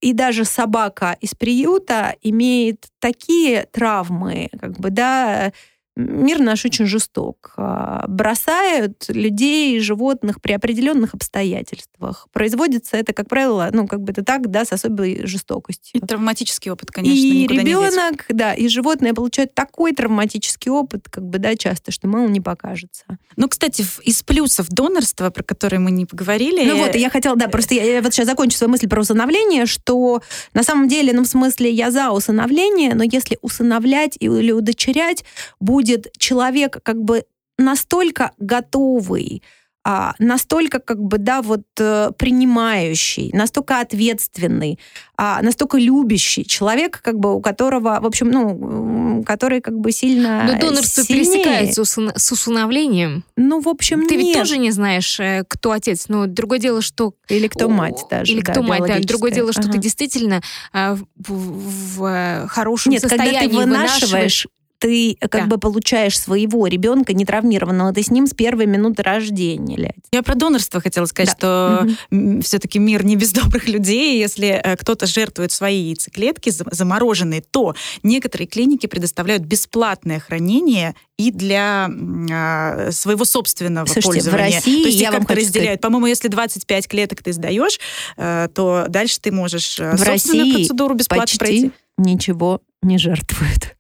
и 0.02 0.14
даже 0.14 0.46
собака 0.46 1.18
из 1.22 1.36
приюта 1.36 2.16
имеет 2.22 2.88
такие 3.00 3.68
травмы, 3.72 4.50
как 4.60 4.80
бы, 4.80 4.90
да, 4.90 5.52
мир 6.00 6.40
наш 6.40 6.66
очень 6.66 6.86
жесток. 6.86 7.54
А, 7.58 8.06
бросают 8.08 9.06
людей 9.10 9.78
и 9.78 9.80
животных 9.80 10.42
при 10.42 10.54
определенных 10.54 11.14
обстоятельствах. 11.14 12.28
Производится 12.32 12.98
это, 12.98 13.14
как 13.14 13.28
правило, 13.28 13.70
ну, 13.72 13.88
как 13.88 14.02
бы 14.02 14.12
это 14.12 14.24
так, 14.24 14.50
да, 14.50 14.66
с 14.66 14.72
особой 14.72 15.26
жестокостью. 15.26 16.02
И 16.02 16.06
травматический 16.06 16.72
опыт, 16.72 16.92
конечно, 16.92 17.16
И 17.16 17.48
ребенок, 17.48 18.26
да, 18.30 18.54
и 18.54 18.68
животное 18.68 19.14
получают 19.14 19.54
такой 19.54 19.94
травматический 19.94 20.72
опыт, 20.72 21.08
как 21.10 21.26
бы, 21.26 21.38
да, 21.38 21.56
часто, 21.56 21.92
что 21.92 22.08
мало 22.08 22.28
не 22.28 22.42
покажется. 22.42 23.04
Ну, 23.36 23.50
кстати, 23.50 23.86
из 24.04 24.24
плюсов 24.24 24.70
донорства, 24.70 25.30
про 25.30 25.44
которые 25.44 25.80
мы 25.80 25.92
не 25.92 26.06
поговорили... 26.06 26.66
Ну 26.66 26.78
вот, 26.78 26.96
я 26.96 27.10
хотела, 27.10 27.36
да, 27.36 27.48
просто 27.48 27.76
я, 27.76 27.84
я 27.84 28.02
вот 28.02 28.14
сейчас 28.14 28.28
закончу 28.28 28.58
свою 28.58 28.72
мысль 28.72 28.88
про 28.88 29.02
усыновление, 29.02 29.66
что 29.66 30.22
на 30.54 30.64
самом 30.64 30.88
деле, 30.88 31.14
ну, 31.14 31.24
в 31.24 31.28
смысле, 31.28 31.72
я 31.72 31.92
за 31.92 32.12
усыновление, 32.12 32.96
но 32.96 33.04
если 33.04 33.38
усыновлять 33.42 34.16
или 34.20 34.52
удочерять, 34.52 35.26
будет 35.60 35.89
будет 35.90 36.12
человек 36.18 36.78
как 36.84 37.02
бы 37.02 37.24
настолько 37.58 38.32
готовый, 38.38 39.42
а, 39.86 40.14
настолько 40.20 40.80
как 40.80 41.00
бы, 41.02 41.18
да, 41.18 41.42
вот 41.42 41.62
э, 41.80 42.12
принимающий, 42.18 43.32
настолько 43.34 43.80
ответственный, 43.80 44.78
а, 45.18 45.42
настолько 45.42 45.78
любящий 45.78 46.46
человек, 46.46 47.02
как 47.02 47.18
бы 47.18 47.34
у 47.34 47.42
которого, 47.42 48.00
в 48.02 48.06
общем, 48.06 48.30
ну, 48.30 49.24
который 49.26 49.62
как 49.62 49.80
бы 49.80 49.92
сильно 49.92 50.44
Но 50.46 50.60
донорство 50.60 51.04
сильнее. 51.04 51.26
пересекается 51.26 51.84
с 51.86 52.32
усыновлением. 52.32 53.24
Ну, 53.36 53.62
в 53.62 53.68
общем, 53.70 54.06
Ты 54.06 54.16
нет. 54.16 54.26
ведь 54.26 54.34
тоже 54.38 54.58
не 54.58 54.72
знаешь, 54.72 55.20
э, 55.20 55.44
кто 55.48 55.72
отец. 55.72 56.06
Но 56.10 56.28
другое 56.28 56.60
дело, 56.60 56.82
что... 56.82 57.14
Или 57.30 57.48
кто 57.48 57.68
мать 57.70 58.04
даже. 58.10 58.32
Или 58.32 58.42
да, 58.42 58.52
кто 58.52 58.62
мать, 58.62 58.84
да. 58.86 59.00
Другое 59.00 59.32
дело, 59.32 59.52
что 59.54 59.64
Ага. 59.64 59.74
ты 59.74 59.78
действительно 59.80 60.42
э, 60.74 60.96
в, 60.96 61.06
в- 61.32 61.98
в, 62.00 62.48
хорошем 62.48 62.92
Нет, 62.92 63.02
когда 63.02 63.18
состоянии 63.18 63.50
ты 63.50 63.56
вынашиваешь, 63.56 64.48
ты 64.80 65.18
э, 65.20 65.28
как 65.28 65.44
Да. 65.44 65.48
бы 65.48 65.58
получаешь 65.60 66.18
своего 66.20 66.66
ребенка 66.68 67.14
нетравмированного, 67.14 67.94
ты 67.94 68.02
с 68.02 68.10
ним 68.10 68.26
с 68.28 68.34
первой 68.34 68.66
минуты 68.66 69.04
рождения, 69.04 69.78
Лядь. 69.78 69.94
Я 70.12 70.24
про 70.24 70.36
донорство 70.36 70.82
хотела 70.82 71.06
сказать, 71.06 71.36
Да. 71.40 71.82
что 71.86 71.88
Мгм. 72.10 72.42
все-таки 72.42 72.80
мир 72.80 73.06
не 73.06 73.16
без 73.16 73.32
добрых 73.34 73.68
людей. 73.68 74.20
Если 74.20 74.48
э, 74.50 74.76
кто-то 74.78 75.06
жертвует 75.06 75.52
свои 75.52 75.78
яйцеклетки 75.90 76.50
за- 76.50 76.66
замороженные, 76.72 77.42
то 77.42 77.76
некоторые 78.04 78.48
клиники 78.48 78.88
предоставляют 78.88 79.44
бесплатное 79.44 80.20
хранение 80.20 80.96
и 81.18 81.32
для 81.32 81.90
а, 82.32 82.92
своего 82.92 83.26
собственного 83.26 83.86
Слушайте, 83.86 84.10
в 84.10 84.14
пользования. 84.32 84.56
России, 84.56 84.82
то 84.84 84.88
есть 84.88 85.02
я 85.02 85.12
как-то 85.12 85.36
разделяют. 85.36 85.82
По-моему, 85.82 86.06
если 86.08 86.30
25 86.30 86.88
клеток 86.88 87.22
ты 87.22 87.34
сдаешь, 87.34 87.78
э, 88.16 88.48
то 88.56 88.86
дальше 88.88 89.20
ты 89.20 89.32
можешь 89.34 89.72
В 89.72 89.98
собственную 89.98 90.06
России 90.06 90.54
процедуру 90.54 90.94
бесплатно 90.96 91.24
почти 91.24 91.38
пройти. 91.38 91.72
ничего 91.98 92.62
не 92.82 92.98
жертвуют. 92.98 93.76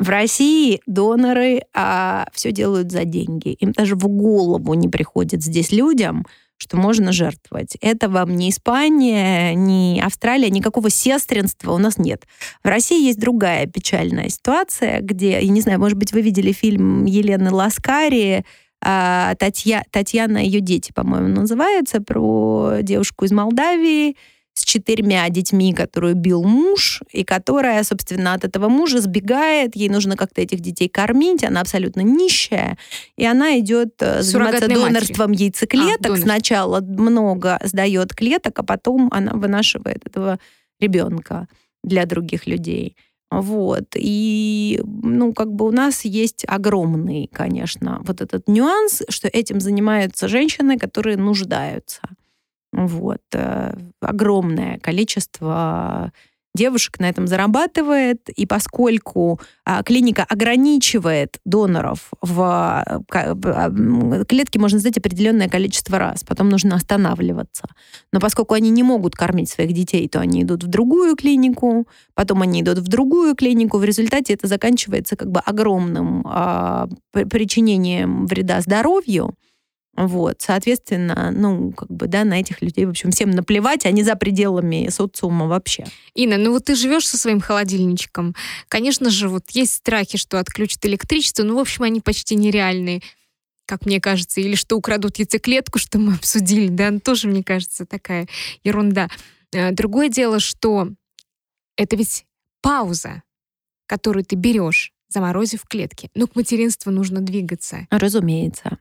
В 0.00 0.08
России 0.08 0.80
доноры 0.86 1.60
все 2.32 2.52
делают 2.52 2.90
за 2.90 3.04
деньги. 3.04 3.50
Им 3.60 3.72
даже 3.72 3.96
в 3.96 4.08
голову 4.08 4.72
не 4.72 4.88
приходит 4.88 5.42
здесь 5.42 5.72
людям, 5.72 6.24
что 6.56 6.78
можно 6.78 7.12
жертвовать. 7.12 7.76
Это 7.82 8.08
вам 8.08 8.34
не 8.34 8.48
Испания, 8.48 9.54
не 9.54 10.02
Австралия, 10.02 10.48
никакого 10.48 10.88
сестринства 10.88 11.72
у 11.72 11.78
нас 11.78 11.98
нет. 11.98 12.24
В 12.64 12.68
России 12.68 13.04
есть 13.06 13.20
другая 13.20 13.66
печальная 13.66 14.30
ситуация, 14.30 15.00
где, 15.02 15.32
я 15.32 15.48
не 15.48 15.60
знаю, 15.60 15.78
может 15.78 15.98
быть, 15.98 16.12
вы 16.12 16.22
видели 16.22 16.52
фильм 16.52 17.04
Елены 17.04 17.50
Ласкари, 17.50 18.46
а, 18.82 19.34
Татья, 19.34 19.84
Татьяна 19.90 20.38
ее 20.38 20.60
дети, 20.60 20.92
по-моему, 20.92 21.28
называется, 21.28 22.00
про 22.00 22.78
девушку 22.80 23.26
из 23.26 23.32
Молдавии, 23.32 24.16
с 24.54 24.64
четырьмя 24.64 25.28
детьми, 25.28 25.72
которую 25.72 26.14
бил 26.14 26.42
муж, 26.42 27.02
и 27.12 27.24
которая, 27.24 27.82
собственно, 27.84 28.34
от 28.34 28.44
этого 28.44 28.68
мужа 28.68 29.00
сбегает, 29.00 29.76
ей 29.76 29.88
нужно 29.88 30.16
как-то 30.16 30.40
этих 30.40 30.60
детей 30.60 30.88
кормить, 30.88 31.44
она 31.44 31.60
абсолютно 31.60 32.00
нищая, 32.00 32.76
и 33.16 33.24
она 33.24 33.58
идет 33.58 33.94
э, 34.00 34.22
заниматься 34.22 34.68
донорством 34.68 35.32
яйцеклеток. 35.32 36.00
А, 36.00 36.02
донорство. 36.02 36.26
Сначала 36.26 36.80
много 36.80 37.60
сдает 37.64 38.14
клеток, 38.14 38.58
а 38.58 38.62
потом 38.62 39.08
она 39.12 39.32
вынашивает 39.32 40.06
этого 40.06 40.38
ребенка 40.80 41.48
для 41.82 42.06
других 42.06 42.46
людей. 42.46 42.96
Вот. 43.30 43.94
И, 43.94 44.80
ну, 44.84 45.32
как 45.32 45.52
бы 45.52 45.66
у 45.66 45.70
нас 45.70 46.04
есть 46.04 46.44
огромный, 46.48 47.30
конечно, 47.32 48.00
вот 48.02 48.20
этот 48.20 48.48
нюанс, 48.48 49.02
что 49.08 49.28
этим 49.28 49.60
занимаются 49.60 50.26
женщины, 50.26 50.78
которые 50.78 51.16
нуждаются. 51.16 52.00
Вот. 52.72 53.22
Огромное 54.00 54.78
количество 54.78 56.12
девушек 56.54 56.98
на 56.98 57.08
этом 57.08 57.26
зарабатывает, 57.26 58.28
и 58.30 58.44
поскольку 58.46 59.40
а, 59.64 59.82
клиника 59.82 60.24
ограничивает 60.28 61.38
доноров 61.44 62.10
в 62.20 62.40
а, 62.42 63.02
а, 63.12 63.68
м, 63.68 64.24
клетки 64.24 64.58
можно 64.58 64.78
сдать 64.78 64.98
определенное 64.98 65.48
количество 65.48 65.98
раз, 65.98 66.24
потом 66.24 66.48
нужно 66.48 66.74
останавливаться. 66.74 67.68
Но 68.12 68.20
поскольку 68.20 68.54
они 68.54 68.70
не 68.70 68.82
могут 68.82 69.14
кормить 69.14 69.48
своих 69.48 69.72
детей, 69.72 70.08
то 70.08 70.20
они 70.20 70.42
идут 70.42 70.64
в 70.64 70.66
другую 70.66 71.14
клинику, 71.14 71.86
потом 72.14 72.42
они 72.42 72.62
идут 72.62 72.78
в 72.78 72.88
другую 72.88 73.36
клинику, 73.36 73.78
в 73.78 73.84
результате 73.84 74.34
это 74.34 74.48
заканчивается 74.48 75.14
как 75.16 75.30
бы 75.30 75.40
огромным 75.40 76.24
при- 77.12 77.24
причинением 77.24 78.26
вреда 78.26 78.60
здоровью. 78.60 79.36
Вот, 79.96 80.40
соответственно, 80.40 81.30
ну, 81.32 81.72
как 81.72 81.90
бы, 81.90 82.06
да, 82.06 82.24
на 82.24 82.40
этих 82.40 82.62
людей, 82.62 82.86
в 82.86 82.90
общем, 82.90 83.10
всем 83.10 83.30
наплевать, 83.30 83.84
они 83.84 84.02
за 84.02 84.14
пределами 84.14 84.88
социума 84.88 85.46
вообще. 85.46 85.84
Инна, 86.14 86.36
ну 86.36 86.52
вот 86.52 86.66
ты 86.66 86.74
живешь 86.74 87.08
со 87.08 87.18
своим 87.18 87.40
холодильничком. 87.40 88.34
Конечно 88.68 89.10
же, 89.10 89.28
вот 89.28 89.50
есть 89.50 89.74
страхи, 89.74 90.16
что 90.16 90.38
отключат 90.38 90.86
электричество, 90.86 91.42
ну, 91.42 91.56
в 91.56 91.58
общем, 91.58 91.82
они 91.82 92.00
почти 92.00 92.36
нереальные, 92.36 93.02
как 93.66 93.84
мне 93.84 94.00
кажется, 94.00 94.40
или 94.40 94.54
что 94.54 94.76
украдут 94.76 95.18
яйцеклетку, 95.18 95.78
что 95.78 95.98
мы 95.98 96.14
обсудили, 96.14 96.68
да, 96.68 96.90
ну, 96.90 97.00
тоже, 97.00 97.28
мне 97.28 97.42
кажется, 97.42 97.84
такая 97.84 98.28
ерунда. 98.62 99.08
Э, 99.52 99.72
Другое 99.72 100.08
дело, 100.08 100.40
что 100.40 100.88
это 101.76 101.96
ведь 101.96 102.24
пауза, 102.62 103.22
которую 103.86 104.24
ты 104.24 104.36
берешь, 104.36 104.92
заморозив 105.08 105.64
клетки. 105.64 106.10
Ну, 106.14 106.28
к 106.28 106.36
материнству 106.36 106.92
нужно 106.92 107.20
двигаться. 107.20 107.86
Разумеется. 107.90 108.78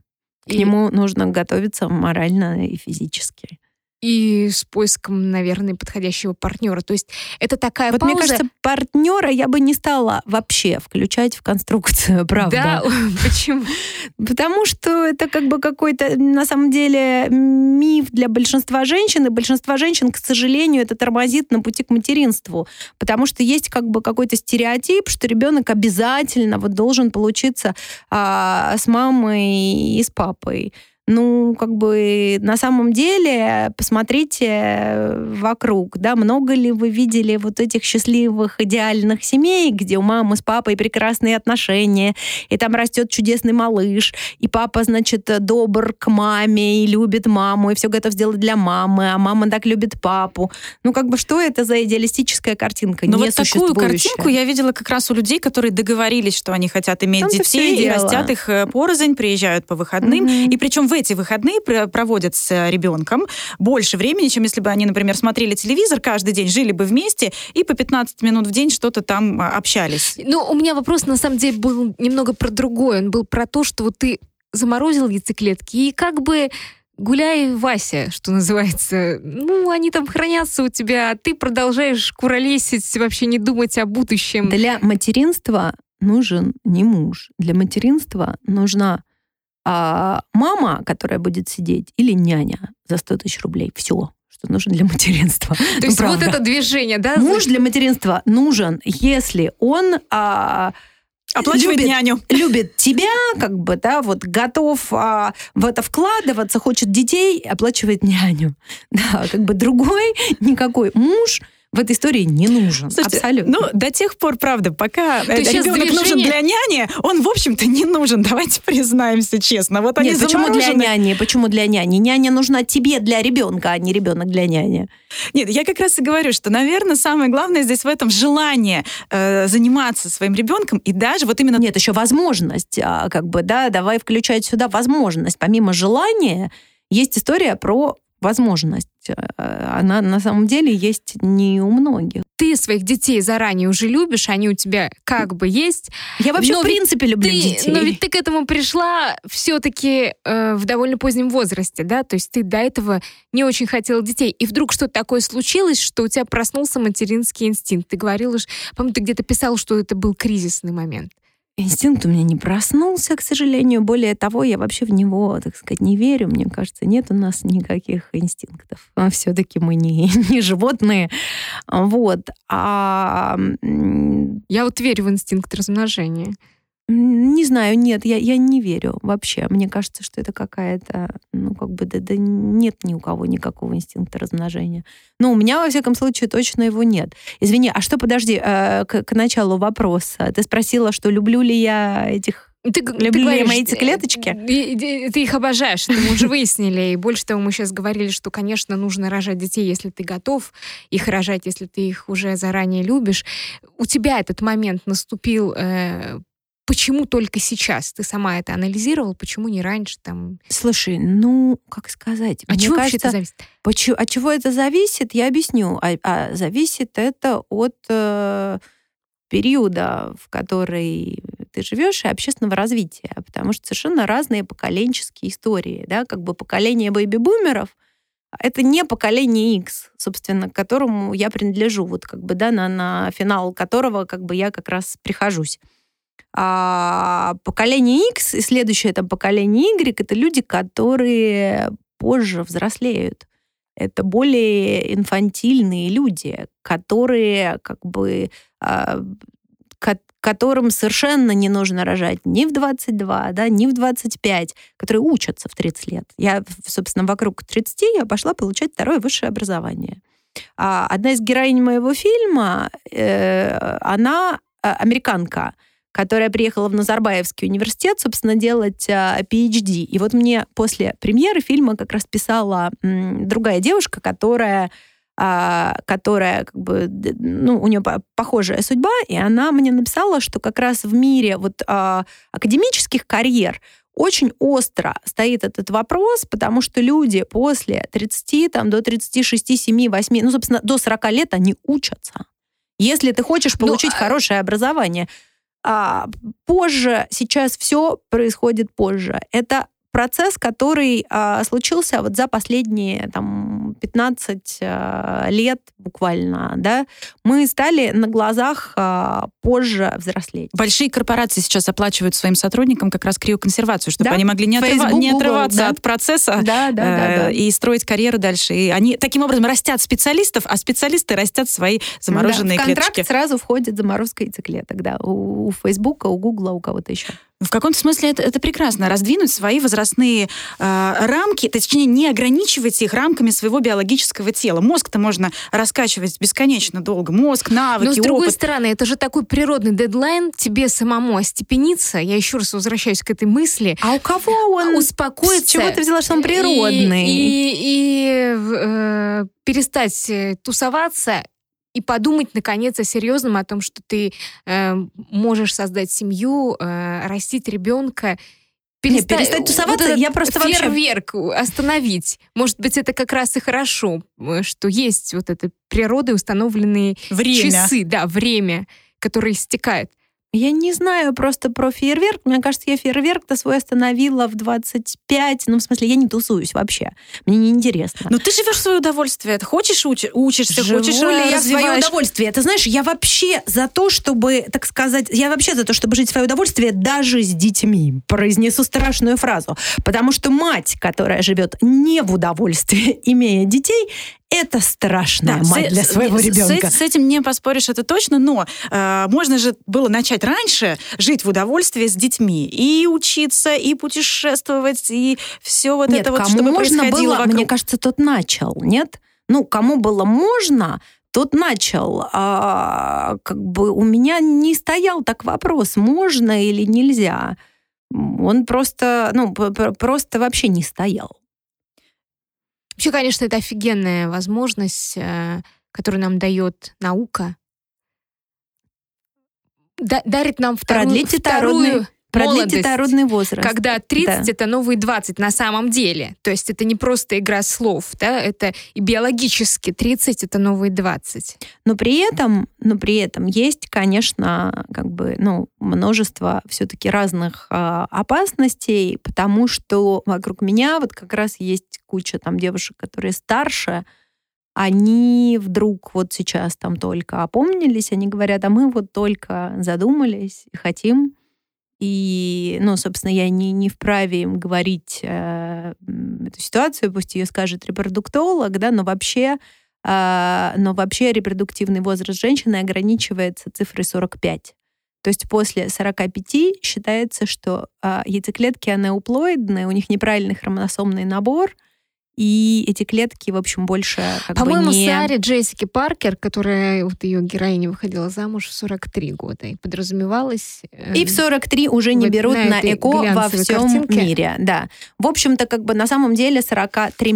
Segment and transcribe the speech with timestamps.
[0.49, 3.59] К И- нему нужно готовиться морально и физически.
[4.01, 6.81] И с поиском, наверное, подходящего партнера.
[6.81, 7.09] То есть
[7.39, 8.15] это такая вот пауза.
[8.15, 12.81] мне кажется, партнера я бы не стала вообще включать в конструкцию, правда.
[12.83, 12.83] Да,
[13.23, 13.63] почему?
[14.17, 19.75] Потому что это как бы какой-то, на самом деле, миф для большинства женщин, и большинство
[19.75, 22.67] женщин, к сожалению, это тормозит на пути к материнству.
[22.97, 27.75] Потому что есть как бы какой-то стереотип, что ребенок обязательно вот должен получиться
[28.09, 30.73] а, с мамой и с папой.
[31.11, 37.83] Ну, как бы на самом деле, посмотрите вокруг, да, много ли вы видели вот этих
[37.83, 42.13] счастливых, идеальных семей, где у мамы с папой прекрасные отношения,
[42.49, 47.75] и там растет чудесный малыш, и папа, значит, добр к маме и любит маму, и
[47.75, 50.51] все готов сделать для мамы, а мама так любит папу.
[50.83, 54.73] Ну, как бы, что это за идеалистическая картинка, Но не вот такую картинку я видела
[54.73, 58.47] как раз у людей, которые договорились, что они хотят иметь и детей, и растят их
[58.47, 60.25] э, порознь, приезжают по выходным.
[60.25, 60.51] Мгм.
[60.51, 63.25] И причем в эти выходные пр- проводят с э, ребенком
[63.57, 67.63] больше времени, чем если бы они, например, смотрели телевизор каждый день, жили бы вместе и
[67.63, 70.15] по 15 минут в день что-то там а, общались.
[70.17, 72.99] Ну, у меня вопрос, на самом деле, был немного про другое.
[72.99, 74.19] Он был про то, что вот ты
[74.51, 76.49] заморозил яйцеклетки, и как бы
[76.97, 79.19] гуляй, Вася, что называется.
[79.23, 84.49] Ну, они там хранятся у тебя, а ты продолжаешь куролесить, вообще не думать о будущем.
[84.49, 87.31] Для материнства нужен не муж.
[87.37, 89.03] Для материнства нужна
[89.65, 93.71] а, мама, которая будет сидеть, или няня за 100 тысяч рублей.
[93.75, 95.55] Все, что нужно для материнства.
[95.55, 96.25] То Ну, есть вот правда.
[96.25, 97.17] это движение, да?
[97.17, 100.73] Муж для материнства нужен, если он а,
[101.35, 102.19] Оплачивает любит, няню.
[102.29, 108.55] Любит тебя, как бы, да, вот готов а, в это вкладываться, хочет детей, оплачивает няню.
[108.91, 112.89] Да, как бы другой никакой муж в этой истории не нужен.
[112.89, 113.59] Слушайте, Абсолютно.
[113.59, 117.21] Ну, до тех пор, правда, пока То есть сейчас ребенок нужен движение- для няни, он,
[117.21, 118.23] в общем-то, не нужен.
[118.29, 119.81] Давайте признаемся честно.
[119.83, 121.13] Вот они Нет, почему для няни?
[121.13, 121.97] Почему для няни?
[121.97, 124.87] Няня нужна тебе для ребенка, а не ребенок для няни.
[125.33, 129.47] Нет, я как раз и говорю, что, наверное, самое главное здесь в этом желание э,
[129.47, 133.99] заниматься своим ребенком и даже вот именно Нет, еще возможность, а, как бы, да, давай
[133.99, 135.37] включать сюда возможность.
[135.37, 136.51] Помимо желания,
[136.89, 138.87] есть история про возможность.
[139.07, 139.13] Э,
[139.79, 142.23] Она на самом деле есть не у многих.
[142.37, 145.89] Ты своих детей заранее уже любишь, они у тебя как бы есть.
[146.19, 147.71] Я вообще, Но в принципе, люблю Ты- детей.
[147.71, 152.03] но ведь ты к этому пришла все-таки в довольно позднем возрасте, да?
[152.03, 153.01] То есть ты до этого
[153.33, 154.31] не очень хотела детей.
[154.31, 157.89] И вдруг что-то такое случилось, что у тебя проснулся материнский инстинкт.
[157.89, 158.37] Ты говорила,
[158.75, 161.11] по-моему, ты где-то писал, что это был кризисный момент.
[161.59, 163.81] Инстинкт у меня не проснулся, к сожалению.
[163.81, 166.29] Более того, я вообще в него, так сказать, не верю.
[166.29, 168.89] Мне кажется, нет у нас никаких инстинктов.
[169.11, 171.09] Все-таки мы не, не животные.
[171.69, 172.29] Вот.
[172.47, 173.37] А,
[174.47, 176.33] Я вот верю в инстинкт размножения.
[176.91, 179.45] Не знаю, нет, я, я не верю вообще.
[179.49, 183.75] Мне кажется, что это какая-то, ну, как бы, да, да нет ни у кого никакого
[183.75, 184.83] инстинкта размножения.
[185.19, 187.13] Но у меня, во всяком случае, точно его нет.
[187.39, 190.31] Извини, а что, подожди, э, к, к началу вопроса.
[190.35, 194.29] Ты спросила, что люблю ли я этих Ты, г- Люблю ты говоришь, мои яйцеклеточки?
[194.29, 196.91] э, и- и- Ты их обожаешь, это мы уже выяснили.
[196.91, 200.51] И больше того, мы сейчас говорили, что, конечно, нужно рожать детей, если ты готов
[200.89, 203.23] их рожать, если ты их уже заранее любишь.
[203.77, 206.19] У тебя этот момент наступил э,
[206.69, 207.93] Почему только сейчас?
[207.93, 209.15] Ты сама это анализировала?
[209.15, 209.97] Почему не раньше?
[210.03, 210.37] Там?
[210.49, 212.43] Слушай, ну, как сказать?
[212.43, 213.33] От Мне чего кажется, это зависит?
[213.63, 215.79] почему- от чего это зависит, я объясню.
[215.81, 218.59] А, а зависит это от э,
[219.29, 223.13] периода, в который ты живешь, и общественного развития.
[223.15, 225.85] Потому что совершенно разные поколенческие истории.
[225.87, 226.05] Да?
[226.05, 227.75] Как бы поколение бэйби-бумеров
[228.37, 233.09] это не поколение X, собственно, к которому я принадлежу, вот как бы, да, на, на
[233.09, 235.59] финал которого как бы я как раз прихожусь.
[236.35, 243.27] А поколение X и следующее там поколение Y это люди, которые позже взрослеют.
[243.75, 248.29] Это более инфантильные люди, которые как бы
[248.61, 249.01] а,
[249.79, 255.47] ко- которым совершенно не нужно рожать ни в 22, да, ни в 25, которые учатся
[255.49, 256.03] в 30 лет.
[256.17, 260.01] Я, собственно, вокруг 30 я пошла получать второе высшее образование.
[260.57, 265.55] А одна из героинь моего фильма, э, она э, американка,
[265.91, 269.83] которая приехала в Назарбаевский университет, собственно, делать а, PhD.
[269.83, 274.71] И вот мне после премьеры фильма как раз писала другая девушка, которая
[275.21, 280.39] а, которая как бы, ну, у нее по- похожая судьба, и она мне написала, что
[280.39, 283.59] как раз в мире вот а, академических карьер
[283.95, 290.19] очень остро стоит этот вопрос, потому что люди после 30, там, до 36, 7, 8,
[290.23, 292.13] ну, собственно, до 40 лет они учатся.
[292.77, 295.09] Если ты хочешь Ну, получить а- хорошее образование,
[295.63, 296.07] а,
[296.45, 299.19] позже, сейчас все происходит позже.
[299.31, 306.85] Это процесс, который а, случился вот за последние там, 15 а, лет буквально, да,
[307.23, 310.49] мы стали на глазах а, позже взрослеть.
[310.53, 314.15] Большие корпорации сейчас оплачивают своим сотрудникам как раз криоконсервацию, чтобы Да.
[314.15, 315.69] они могли не, отрыва- Facebook, не Google, отрываться да.
[315.69, 317.31] от процесса Да, да, да, э, да.
[317.31, 318.53] и строить карьеру дальше.
[318.53, 323.11] И они таким образом растят специалистов, а специалисты растят свои замороженные Да, в контракт клеточки.
[323.11, 327.07] сразу входит заморозка яйцеклеток, да, у, у Фейсбука, у Гугла, у кого-то еще.
[327.41, 328.89] В каком-то смысле это, это прекрасно.
[328.89, 334.59] Раздвинуть свои возрастные э, рамки, точнее, не ограничивать их рамками своего биологического тела.
[334.59, 337.13] Мозг-то можно раскачивать бесконечно долго.
[337.13, 338.35] Мозг, навыки, Но с другой опыт.
[338.35, 341.97] стороны, это же такой природный дедлайн тебе самому остепениться.
[341.99, 343.77] Я еще раз возвращаюсь к этой мысли.
[343.81, 344.75] А у кого он?
[344.75, 345.47] успокоиться.
[345.47, 347.07] С чего ты взяла, что он природный?
[347.07, 351.23] И, и- и, э, перестать э, тусоваться
[351.73, 354.11] и подумать, наконец, о серьезном, о том, что ты
[354.45, 358.17] э, можешь создать семью, э, растить ребенка.
[358.81, 362.19] Не, перестать тусоваться, этот я просто вообще- фейерверк остановить.
[362.33, 367.51] Может быть, это как раз и хорошо, э, что есть вот это природой установленные Время.
[367.51, 368.67] часы, да, время,
[368.99, 369.91] которое истекает.
[370.31, 372.21] Я не знаю просто про фейерверк.
[372.23, 375.43] Мне кажется, я фейерверк-то свой остановила в 25.
[375.47, 376.91] Ну, в смысле, я не тусуюсь вообще.
[377.25, 378.07] Мне неинтересно.
[378.11, 379.39] Но ты живешь в свое удовольствие.
[379.39, 382.31] Ты хочешь учи- учишься, Живу хочешь ли я в свое удовольствие?
[382.31, 386.09] Ты знаешь, я вообще за то, чтобы, так сказать, я вообще за то, чтобы жить
[386.09, 387.95] в свое удовольствие даже с детьми.
[388.07, 389.57] Произнесу страшную фразу.
[389.83, 393.89] Потому что мать, которая живет не в удовольствии, имея детей,
[394.29, 396.69] это страшная Да, мать с- для своего с- ребенка.
[396.69, 401.25] С, с этим не поспоришь, это точно, но э, можно же было начать раньше жить
[401.25, 406.29] в удовольствии с детьми и учиться, и путешествовать, и все вот Нет, это вот, кому
[406.29, 407.33] чтобы можно было, вокруг.
[407.33, 408.99] мне кажется, тот начал, нет?
[409.27, 412.07] Ну, кому было можно, тот начал.
[412.13, 417.37] А, как бы у меня не стоял так вопрос, можно или нельзя.
[417.91, 421.18] Он просто, ну, просто вообще не стоял.
[422.79, 425.41] Вообще, конечно, это офигенная возможность, э,
[425.73, 427.35] которую нам дает наука.
[429.77, 432.55] Да- дарит нам вторую, Продлить вторую Продлить молодость.
[432.57, 433.47] детородный возраст.
[433.47, 434.31] Когда 30 Да.
[434.31, 436.15] это новые 20 на самом деле.
[436.21, 441.37] То есть это не просто игра слов, да, это и биологически 30 это новые 20.
[441.65, 447.85] Но при этом, но при этом есть, конечно, как бы, ну, множество все-таки разных а,
[447.91, 453.85] опасностей, потому что вокруг меня вот как раз есть куча там девушек, которые старше,
[454.55, 460.57] они вдруг вот сейчас там только опомнились, они говорят, а мы вот только задумались и
[460.57, 461.15] хотим.
[461.79, 465.73] И, ну, собственно, я не, не вправе им говорить э,
[466.25, 469.37] эту ситуацию, пусть ее скажет репродуктолог, да, но вообще
[469.83, 474.55] а, но вообще репродуктивный возраст женщины ограничивается цифрой 45.
[475.01, 481.55] То есть после 45 считается, что а, яйцеклетки анеуплоидные, у них неправильный хромосомный набор,
[482.21, 484.01] и эти клетки, в общем, больше
[484.35, 484.85] По-моему, не...
[484.85, 490.61] Саре Джессики Паркер, которая вот ее героиня выходила замуж в 43 года, и подразумевалось...
[490.73, 494.01] э, И в 43 уже не вот берут на на, ЭКО во всем картинке.
[494.05, 494.35] мире.
[494.39, 494.67] Да.
[494.97, 497.13] В общем-то, как бы на самом деле 43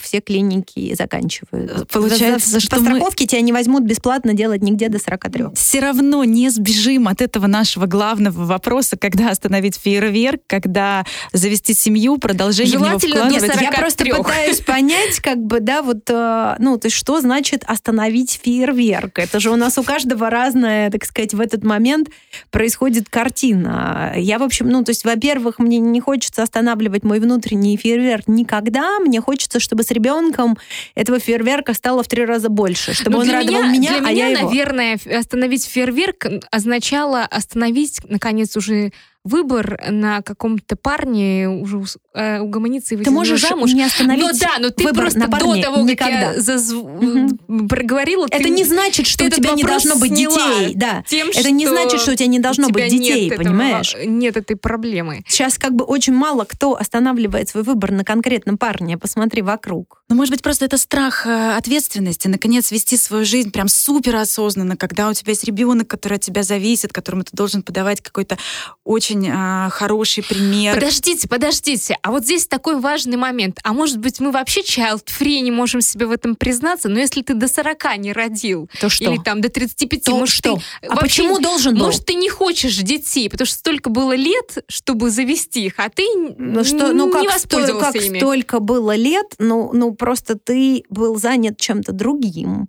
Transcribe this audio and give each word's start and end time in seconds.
все 0.00 0.20
клиники 0.20 0.94
заканчивают. 0.94 1.86
Получается, 1.88 2.50
За- 2.50 2.60
что 2.60 2.76
по 2.76 2.82
мы- 2.82 2.86
страховке 2.96 3.26
тебя 3.26 3.42
не 3.42 3.52
возьмут 3.52 3.82
бесплатно 3.84 4.32
делать 4.32 4.62
нигде 4.62 4.88
до 4.88 4.98
43. 4.98 5.44
все 5.54 5.80
равно 5.80 6.24
не 6.24 6.48
сбежим 6.48 7.08
от 7.08 7.20
этого 7.20 7.46
нашего 7.46 7.84
главного 7.86 8.44
вопроса, 8.46 8.96
когда 8.96 9.30
остановить 9.30 9.76
фейерверк, 9.76 10.40
когда 10.46 11.04
завести 11.32 11.74
семью, 11.74 12.16
продолжение 12.18 12.78
в 12.78 12.80
него 12.80 12.98
Желательно 12.98 13.14
вкладывать. 13.16 13.52
40. 13.52 13.62
Я 13.62 13.72
просто 13.72 14.05
43. 14.12 14.22
пытаюсь 14.22 14.60
понять, 14.60 15.20
как 15.20 15.38
бы, 15.38 15.60
да, 15.60 15.82
вот, 15.82 16.08
э, 16.08 16.56
ну, 16.58 16.78
то 16.78 16.86
есть 16.86 16.96
что 16.96 17.20
значит 17.20 17.64
остановить 17.66 18.40
фейерверк? 18.42 19.18
Это 19.18 19.40
же 19.40 19.50
у 19.50 19.56
нас 19.56 19.78
у 19.78 19.82
каждого 19.82 20.30
разная, 20.30 20.90
так 20.90 21.04
сказать, 21.04 21.34
в 21.34 21.40
этот 21.40 21.64
момент 21.64 22.08
происходит 22.50 23.08
картина. 23.08 24.12
Я, 24.16 24.38
в 24.38 24.42
общем, 24.42 24.68
ну, 24.68 24.84
то 24.84 24.90
есть, 24.90 25.04
во-первых, 25.04 25.58
мне 25.58 25.78
не 25.78 26.00
хочется 26.00 26.42
останавливать 26.42 27.04
мой 27.04 27.20
внутренний 27.20 27.76
фейерверк 27.76 28.28
никогда. 28.28 28.98
Мне 29.00 29.20
хочется, 29.20 29.60
чтобы 29.60 29.82
с 29.82 29.90
ребенком 29.90 30.56
этого 30.94 31.18
фейерверка 31.18 31.74
стало 31.74 32.02
в 32.02 32.08
три 32.08 32.24
раза 32.24 32.48
больше, 32.48 32.94
чтобы 32.94 33.16
Ну, 33.16 33.18
он 33.22 33.30
радовал 33.30 33.62
меня, 33.64 33.72
меня, 33.72 33.98
для 34.00 34.08
а 34.08 34.12
я 34.12 34.28
меня, 34.28 34.38
его. 34.38 34.48
наверное, 34.48 34.98
остановить 35.18 35.64
фейерверк 35.66 36.26
означало 36.50 37.22
остановить, 37.22 38.00
наконец, 38.08 38.56
уже 38.56 38.92
выбор 39.26 39.80
на 39.90 40.22
каком-то 40.22 40.76
парне, 40.76 41.48
уже 41.48 41.82
э, 42.14 42.40
угомониться 42.40 42.94
и 42.94 42.96
выйти 42.96 43.08
Ты 43.08 43.14
можешь 43.14 43.40
замуж. 43.42 43.72
не 43.72 43.82
остановить 43.82 44.22
Ну 44.24 44.30
да, 44.38 44.52
но 44.60 44.70
ты 44.70 44.84
выбор 44.84 45.02
просто 45.04 45.18
на 45.18 45.26
до 45.26 45.32
парня 45.32 45.62
того, 45.62 45.76
как 45.76 45.84
никогда. 45.86 46.32
я 46.32 46.36
зазв- 46.38 47.68
проговорила, 47.68 48.26
Это 48.30 48.44
ты 48.44 48.50
не 48.50 48.64
значит, 48.64 49.06
что 49.06 49.18
ты 49.24 49.26
у 49.26 49.30
тебя 49.30 49.52
не 49.52 49.62
должно 49.62 49.96
быть 49.96 50.14
детей. 50.14 50.74
Да. 50.74 51.02
тем, 51.06 51.28
Это 51.34 51.50
не 51.50 51.66
значит, 51.66 52.00
что 52.00 52.12
у 52.12 52.14
тебя 52.14 52.26
не 52.28 52.38
должно 52.38 52.68
тебя 52.68 52.84
быть 52.84 52.92
детей, 52.92 53.24
нет 53.24 53.32
этого- 53.32 53.44
понимаешь? 53.44 53.96
Нет 54.04 54.36
этой 54.36 54.56
проблемы. 54.56 55.22
Сейчас 55.28 55.58
как 55.58 55.74
бы 55.74 55.84
очень 55.84 56.12
мало 56.14 56.44
кто 56.44 56.76
останавливает 56.76 57.48
свой 57.48 57.64
выбор 57.64 57.90
на 57.92 58.04
конкретном 58.04 58.58
парне. 58.58 58.96
Посмотри 58.98 59.42
вокруг. 59.42 60.02
Ну, 60.08 60.16
может 60.16 60.32
быть, 60.32 60.42
просто 60.42 60.64
это 60.64 60.78
страх 60.78 61.26
э, 61.26 61.56
ответственности, 61.56 62.28
наконец, 62.28 62.70
вести 62.70 62.96
свою 62.96 63.24
жизнь 63.24 63.50
прям 63.50 63.68
супер 63.68 64.16
осознанно, 64.16 64.76
когда 64.76 65.08
у 65.08 65.12
тебя 65.14 65.30
есть 65.32 65.44
ребенок, 65.44 65.88
который 65.88 66.14
от 66.18 66.20
тебя 66.22 66.42
зависит, 66.42 66.92
которому 66.92 67.24
ты 67.24 67.30
должен 67.36 67.62
подавать 67.62 68.00
какой-то 68.00 68.38
очень 68.84 69.15
э, 69.24 69.70
хороший 69.70 70.22
пример. 70.24 70.74
Подождите, 70.74 71.28
подождите. 71.28 71.96
А 72.02 72.10
вот 72.10 72.24
здесь 72.24 72.46
такой 72.46 72.78
важный 72.80 73.16
момент. 73.16 73.58
А 73.64 73.72
может 73.72 73.98
быть, 73.98 74.20
мы 74.20 74.30
вообще 74.32 74.60
child-free 74.62 75.40
не 75.40 75.50
можем 75.50 75.80
себе 75.80 76.06
в 76.06 76.10
этом 76.10 76.34
признаться? 76.36 76.88
Но 76.88 76.98
если 76.98 77.22
ты 77.22 77.34
до 77.34 77.48
40 77.48 77.96
не 77.98 78.12
родил, 78.12 78.68
То 78.80 78.88
что? 78.88 79.04
или 79.04 79.18
там 79.22 79.40
до 79.40 79.48
35, 79.48 80.02
То 80.04 80.16
может, 80.16 80.34
что? 80.34 80.56
ты 80.56 80.62
А 80.82 80.94
вообще- 80.96 81.00
почему 81.02 81.38
должен 81.38 81.74
был? 81.74 81.86
Может, 81.86 82.04
ты 82.06 82.14
не 82.14 82.28
хочешь 82.28 82.76
детей, 82.76 83.30
потому 83.30 83.46
что 83.46 83.56
столько 83.58 83.90
было 83.90 84.14
лет, 84.14 84.64
чтобы 84.68 85.10
завести 85.10 85.66
их, 85.66 85.74
а 85.78 85.88
ты 85.88 86.04
Ну 86.38 86.64
что, 86.64 86.92
ну 86.92 87.06
не 87.06 87.12
как, 87.12 87.22
сто- 87.22 87.32
воспользовался 87.58 87.92
как 87.92 88.02
ими. 88.02 88.18
столько 88.18 88.60
было 88.60 88.94
лет, 88.96 89.26
ну, 89.38 89.70
ну 89.72 89.94
просто 89.94 90.36
ты 90.38 90.84
был 90.90 91.16
занят 91.16 91.58
чем-то 91.60 91.92
другим 91.92 92.68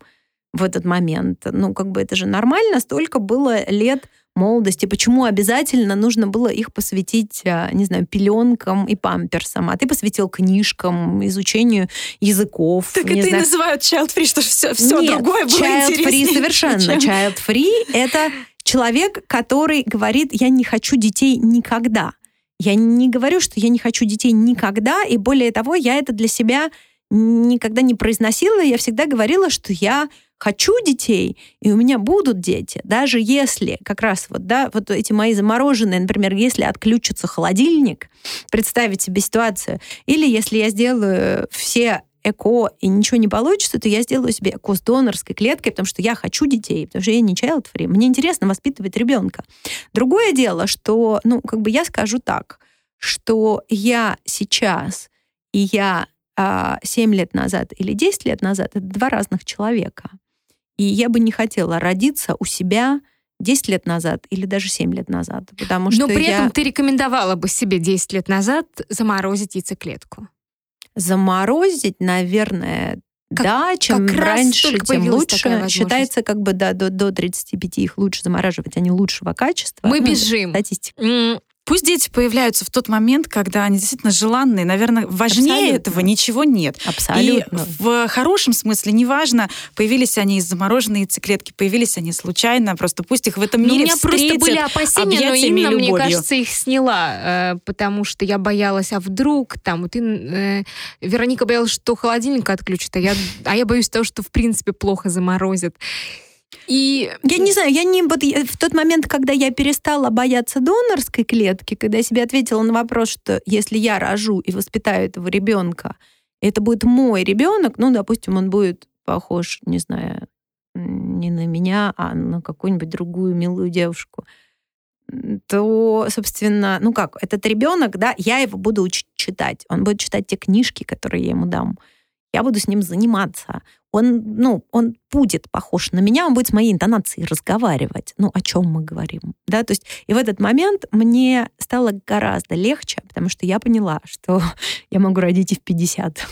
в 0.54 0.64
этот 0.64 0.86
момент. 0.86 1.44
Ну 1.46 1.74
как 1.74 1.92
бы 1.92 2.02
это 2.02 2.16
же 2.16 2.26
нормально, 2.26 2.80
столько 2.80 3.20
было 3.20 3.70
лет 3.70 4.06
молодости. 4.38 4.86
Почему 4.86 5.26
обязательно 5.26 5.96
нужно 5.96 6.28
было 6.28 6.48
их 6.48 6.72
посвятить, 6.72 7.42
а, 7.46 7.70
не 7.74 7.84
знаю, 7.86 8.08
пеленкам 8.08 8.86
и 8.86 8.96
памперсам, 8.96 9.70
а 9.70 9.76
ты 9.76 9.88
посвятил 9.88 10.30
книжкам, 10.30 11.26
изучению 11.28 11.90
языков. 12.22 12.92
Так 12.94 13.06
это 13.08 13.14
и 13.18 13.22
знаю. 13.24 13.40
называют 13.40 13.82
child-free, 13.82 14.26
что 14.26 14.42
все, 14.42 14.74
все 14.74 15.00
Нет, 15.02 15.12
другое 15.16 15.46
было 15.46 15.60
child-free 15.60 15.90
интереснее, 15.98 16.28
совершенно. 16.34 16.80
чем- 16.80 17.00
Child-free— 17.12 17.72
это 17.94 18.32
человек, 18.64 19.26
который 19.28 19.84
говорит, 19.86 20.30
я 20.32 20.50
не 20.50 20.64
хочу 20.64 20.96
детей 20.96 21.38
никогда. 21.38 22.14
Я 22.60 22.76
не 22.76 23.10
говорю, 23.10 23.40
что 23.40 23.60
я 23.60 23.70
не 23.70 23.80
хочу 23.80 24.06
детей 24.06 24.32
никогда, 24.32 25.04
и 25.04 25.18
более 25.18 25.52
того, 25.52 25.76
я 25.76 25.96
это 25.96 26.12
для 26.14 26.28
себя 26.28 26.70
никогда 27.10 27.82
не 27.82 27.94
произносила. 27.94 28.62
Я 28.62 28.78
всегда 28.78 29.06
говорила, 29.06 29.50
что 29.50 29.72
я 29.74 30.10
хочу 30.38 30.74
детей, 30.86 31.38
и 31.62 31.72
у 31.72 31.76
меня 31.76 31.98
будут 31.98 32.40
дети. 32.40 32.82
Даже 32.84 33.20
если 33.20 33.78
как 33.84 34.02
раз 34.02 34.28
вот, 34.30 34.46
да, 34.46 34.70
вот 34.74 34.92
эти 34.92 35.12
мои 35.12 35.34
замороженные, 35.34 36.00
например, 36.00 36.34
если 36.34 36.64
отключится 36.64 37.28
холодильник, 37.28 38.10
представить 38.52 39.02
себе 39.02 39.22
ситуацию, 39.22 39.80
или 40.06 40.28
если 40.28 40.58
я 40.58 40.70
сделаю 40.70 41.48
все 41.52 42.04
эко 42.24 42.70
и 42.80 42.88
ничего 42.88 43.18
не 43.18 43.28
получится, 43.28 43.80
то 43.80 43.88
я 43.88 44.02
сделаю 44.02 44.32
себе 44.32 44.52
эко 44.52 44.76
с 44.76 44.82
донорской 44.82 45.36
клеткой, 45.36 45.72
потому 45.72 45.86
что 45.86 46.02
я 46.02 46.16
хочу 46.16 46.46
детей, 46.46 46.86
потому 46.86 47.02
что 47.02 47.12
я 47.12 47.22
не 47.22 47.34
child 47.34 47.68
free. 47.74 47.88
Мне 47.88 48.08
интересно 48.08 48.48
воспитывать 48.48 48.98
ребенка. 48.98 49.44
Другое 49.94 50.34
дело, 50.34 50.68
что, 50.68 51.20
ну, 51.24 51.42
как 51.42 51.62
бы 51.62 51.70
я 51.70 51.86
скажу 51.86 52.20
так, 52.20 52.60
что 52.98 53.64
я 53.70 54.18
сейчас 54.26 55.10
и 55.54 55.70
я 55.72 56.08
а, 56.36 56.78
7 56.84 57.14
лет 57.16 57.34
назад 57.34 57.74
или 57.78 57.94
10 57.94 58.26
лет 58.26 58.42
назад 58.42 58.72
это 58.74 58.82
два 58.82 59.10
разных 59.10 59.46
человека. 59.46 60.12
И 60.78 60.84
я 60.84 61.10
бы 61.10 61.20
не 61.20 61.32
хотела 61.32 61.80
родиться 61.80 62.36
у 62.40 62.46
себя 62.46 63.02
10 63.40 63.68
лет 63.68 63.86
назад 63.86 64.26
или 64.30 64.46
даже 64.46 64.70
7 64.70 64.94
лет 64.94 65.10
назад, 65.10 65.44
потому 65.58 65.92
что 65.92 66.02
Но 66.02 66.08
при 66.08 66.24
я 66.26 66.38
этом 66.38 66.52
ты 66.52 66.64
рекомендовала 66.64 67.36
бы 67.36 67.48
себе 67.50 67.80
10 67.80 68.14
лет 68.14 68.28
назад 68.28 68.66
заморозить 68.90 69.56
яйцеклетку. 69.56 70.28
заморозить, 70.96 72.00
наверное, 72.00 73.00
Как- 73.36 73.44
да, 73.46 73.78
чем 73.78 74.08
как 74.08 74.18
раньше, 74.18 74.80
тем 74.80 75.08
лучше. 75.10 75.68
Считается, 75.70 76.24
как 76.24 76.42
бы 76.42 76.54
да, 76.54 76.74
до, 76.74 76.90
до 76.90 77.12
35 77.12 77.78
их 77.78 77.98
лучше 77.98 78.24
замораживать, 78.24 78.78
они 78.78 78.90
лучшего 78.90 79.34
качества. 79.34 79.88
Мы 79.88 80.00
Ну, 80.00 80.08
бежим. 80.08 80.50
Статистика. 80.52 81.02
Пусть 81.68 81.86
дети 81.86 82.10
появляются 82.10 82.64
в 82.64 82.70
тот 82.70 82.88
момент, 82.88 83.28
когда 83.28 83.66
они 83.66 83.78
действительно 83.78 84.10
желанные. 84.10 84.64
Наверное, 84.64 85.06
важнее 85.06 85.54
Абсолютно. 85.54 85.76
этого 85.76 86.00
ничего 86.00 86.44
нет. 86.46 86.78
Абсолютно. 86.86 87.58
И 87.58 87.84
в 87.84 88.08
хорошем 88.08 88.54
смысле 88.54 88.94
неважно, 88.94 89.50
появились 89.76 90.18
они 90.18 90.38
из 90.38 90.46
замороженной 90.46 91.02
яйцеклетки, 91.02 91.52
появились 91.52 91.98
они 91.98 92.14
случайно, 92.14 92.78
просто 92.78 93.04
пусть 93.04 93.28
их 93.28 93.36
в 93.36 93.42
этом 93.42 93.64
ну, 93.64 93.68
мире 93.68 93.82
У 93.82 93.84
меня 93.84 93.98
просто 94.02 94.36
были 94.40 94.58
опасения, 94.58 95.28
но 95.28 95.34
Инна, 95.36 95.72
мне 95.72 95.94
кажется, 95.94 96.36
их 96.36 96.48
сняла, 96.48 97.52
э, 97.52 97.56
потому 97.66 98.06
что 98.06 98.24
я 98.24 98.38
боялась, 98.38 98.94
а 98.94 99.02
вдруг 99.02 99.60
там, 99.60 99.82
вот 99.82 99.94
э, 99.98 100.64
Вероника 101.02 101.46
боялась, 101.46 101.72
что 101.72 101.98
холодильник 101.98 102.50
отключат, 102.50 102.96
а 102.96 103.00
я, 103.00 103.14
а 103.44 103.58
я 103.58 103.66
боюсь 103.66 103.90
того, 103.90 104.06
что 104.06 104.24
в 104.24 104.32
принципе 104.32 104.72
плохо 104.72 105.10
заморозят. 105.10 105.76
И 106.68 107.12
я 107.24 107.38
не 107.38 107.52
знаю, 107.52 107.72
я 107.72 107.84
не 107.84 108.04
вот 108.04 108.24
в 108.24 108.58
тот 108.58 108.74
момент, 108.74 109.08
когда 109.08 109.34
я 109.34 109.52
перестала 109.52 110.10
бояться 110.10 110.60
донорской 110.60 111.24
клетки, 111.24 111.76
когда 111.76 111.98
я 111.98 112.04
себе 112.04 112.24
ответила 112.24 112.62
на 112.62 112.74
вопрос, 112.74 113.10
что 113.10 113.42
если 113.46 113.78
я 113.78 114.00
рожу 114.00 114.40
и 114.40 114.52
воспитаю 114.52 115.06
этого 115.08 115.28
ребенка, 115.28 115.98
это 116.42 116.62
будет 116.62 116.84
мой 116.84 117.24
ребенок, 117.24 117.78
ну, 117.78 117.92
допустим, 117.92 118.38
он 118.38 118.50
будет 118.50 118.88
похож, 119.06 119.60
не 119.66 119.80
знаю, 119.80 120.28
не 120.76 121.32
на 121.32 121.46
меня, 121.48 121.94
а 121.98 122.14
на 122.14 122.42
какую-нибудь 122.42 122.90
другую 122.90 123.36
милую 123.36 123.70
девушку, 123.70 124.26
то, 125.48 126.08
собственно, 126.10 126.80
ну 126.82 126.94
как, 126.94 127.18
этот 127.22 127.46
ребенок, 127.46 127.98
да, 127.98 128.14
я 128.18 128.40
его 128.40 128.58
буду 128.58 128.84
учить 128.84 129.08
читать. 129.16 129.66
Он 129.70 129.84
будет 129.84 130.00
читать 130.00 130.28
те 130.28 130.36
книжки, 130.36 130.84
которые 130.84 131.24
я 131.24 131.30
ему 131.32 131.46
дам 131.46 131.78
я 132.34 132.44
буду 132.44 132.60
с 132.60 132.68
ним 132.68 132.82
заниматься. 132.82 133.62
Он, 133.92 134.36
ну, 134.36 134.66
он 134.72 134.98
будет 135.12 135.50
похож 135.50 135.92
на 135.92 136.00
меня, 136.00 136.28
он 136.28 136.34
будет 136.34 136.48
с 136.48 136.54
моей 136.54 136.74
интонацией 136.74 137.26
разговаривать. 137.26 138.14
Ну, 138.18 138.30
о 138.34 138.42
чем 138.42 138.66
мы 138.66 138.84
говорим, 138.84 139.34
да, 139.48 139.64
то 139.64 139.72
есть 139.72 139.86
и 140.08 140.14
в 140.14 140.18
этот 140.18 140.40
момент 140.40 140.86
мне 140.92 141.50
стало 141.58 141.92
гораздо 142.06 142.56
легче, 142.56 143.02
потому 143.08 143.30
что 143.30 143.46
я 143.46 143.60
поняла, 143.60 144.02
что 144.04 144.42
я 144.92 145.00
могу 145.00 145.22
родить 145.22 145.52
и 145.54 145.56
в 145.56 145.62
50. 145.62 146.28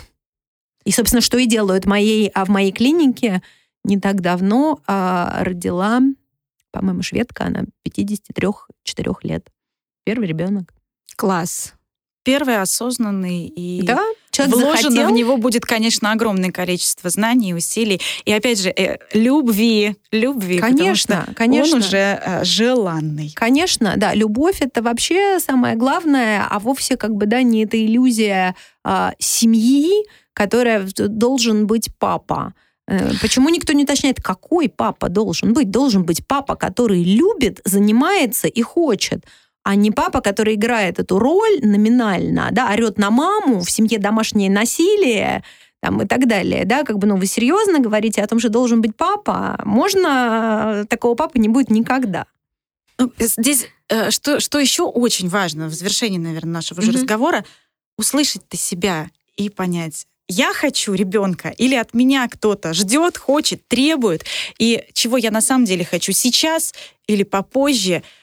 И, 0.84 0.91
собственно, 0.91 1.22
что 1.22 1.38
и 1.38 1.47
делают 1.47 1.86
моей, 1.86 2.30
а 2.34 2.45
в 2.45 2.49
моей 2.49 2.72
клинике 2.72 3.41
не 3.84 3.99
так 3.99 4.22
давно 4.22 4.80
а, 4.86 5.43
родила, 5.43 6.01
по-моему, 6.72 7.01
шведка, 7.01 7.45
она 7.45 7.64
53-4 7.88 9.16
лет. 9.24 9.49
Первый 10.03 10.28
ребенок. 10.28 10.74
Класс 11.16 11.74
первый 12.26 12.60
осознанный 12.60 13.45
и 13.45 13.84
да, 13.84 14.03
человек 14.36 14.55
вложено 14.55 14.91
захотел. 14.91 15.09
в 15.09 15.11
него 15.11 15.38
будет, 15.38 15.65
конечно, 15.65 16.11
огромное 16.11 16.51
количество 16.51 17.09
знаний, 17.09 17.53
усилий 17.53 18.01
и 18.25 18.31
опять 18.31 18.59
же 18.59 18.69
э, 18.69 18.97
любви, 19.13 19.95
любви, 20.11 20.59
конечно, 20.59 21.27
конечно, 21.36 21.77
он 21.77 21.81
уже 21.81 21.97
э, 21.97 22.43
желанный. 22.43 23.31
Конечно, 23.36 23.93
да, 23.97 24.13
любовь 24.13 24.61
это 24.61 24.81
вообще 24.81 25.39
самое 25.39 25.75
главное, 25.75 26.45
а 26.49 26.59
вовсе 26.59 26.97
как 26.97 27.15
бы 27.15 27.25
да 27.25 27.41
не 27.43 27.63
эта 27.63 27.83
иллюзия 27.83 28.55
э, 28.83 29.09
семьи, 29.19 30.05
которая 30.33 30.88
должен 30.97 31.67
быть 31.67 31.89
папа. 31.97 32.53
Э, 32.88 33.11
почему 33.21 33.49
никто 33.49 33.73
не 33.73 33.83
уточняет, 33.83 34.21
какой 34.21 34.69
папа 34.69 35.09
должен 35.09 35.53
быть? 35.53 35.71
Должен 35.71 36.03
быть 36.03 36.25
папа, 36.27 36.55
который 36.55 37.03
любит, 37.03 37.61
занимается 37.65 38.47
и 38.47 38.61
хочет 38.61 39.25
а 39.66 39.74
не 39.74 39.89
папа, 39.89 40.22
который 40.22 40.53
играет 40.53 40.99
эту 40.99 41.18
роль 41.18 41.59
номинально, 41.63 42.49
да, 42.51 42.72
орет 42.72 42.99
на 42.99 43.09
маму, 43.09 43.61
в 43.61 43.72
семье 43.72 43.97
домашнее 43.97 44.51
насилие, 44.51 45.43
там, 45.82 46.03
и 46.03 46.05
так 46.05 46.28
далее, 46.28 46.66
да, 46.66 46.84
как 46.84 46.99
бы, 46.99 47.07
ну, 47.07 47.16
вы 47.16 47.26
серьезно 47.26 47.80
говорите 47.80 48.22
о 48.22 48.28
том, 48.28 48.39
что 48.39 48.49
должен 48.49 48.80
быть 48.80 48.95
папа, 48.95 49.59
можно, 49.66 50.86
такого 50.88 51.16
папы 51.16 51.39
не 51.39 51.49
будет 51.49 51.72
никогда. 51.72 52.28
Ну, 52.99 53.11
здесь 53.18 53.68
э, 53.89 54.11
что, 54.11 54.39
что 54.39 54.59
еще 54.59 54.84
очень 54.84 55.30
важно 55.30 55.66
в 55.68 55.74
завершении, 55.74 56.20
наверное, 56.20 56.53
нашего 56.53 56.82
mm-hmm. 56.82 56.93
разговора, 56.93 57.43
услышать 57.97 58.47
ты 58.47 58.57
себя 58.57 59.09
и 59.36 59.49
понять, 59.49 60.05
я 60.28 60.53
хочу 60.53 60.93
ребенка 60.93 61.49
или 61.49 61.74
от 61.74 61.95
меня 61.95 62.28
кто-то 62.28 62.76
ждет, 62.76 63.18
хочет, 63.18 63.68
требует, 63.68 64.26
и 64.59 64.84
чего 64.93 65.18
я 65.18 65.32
на 65.32 65.41
самом 65.41 65.66
деле 65.66 65.84
хочу 65.86 66.11
сейчас 66.11 66.72
или 67.07 67.24
попозже– 67.24 68.03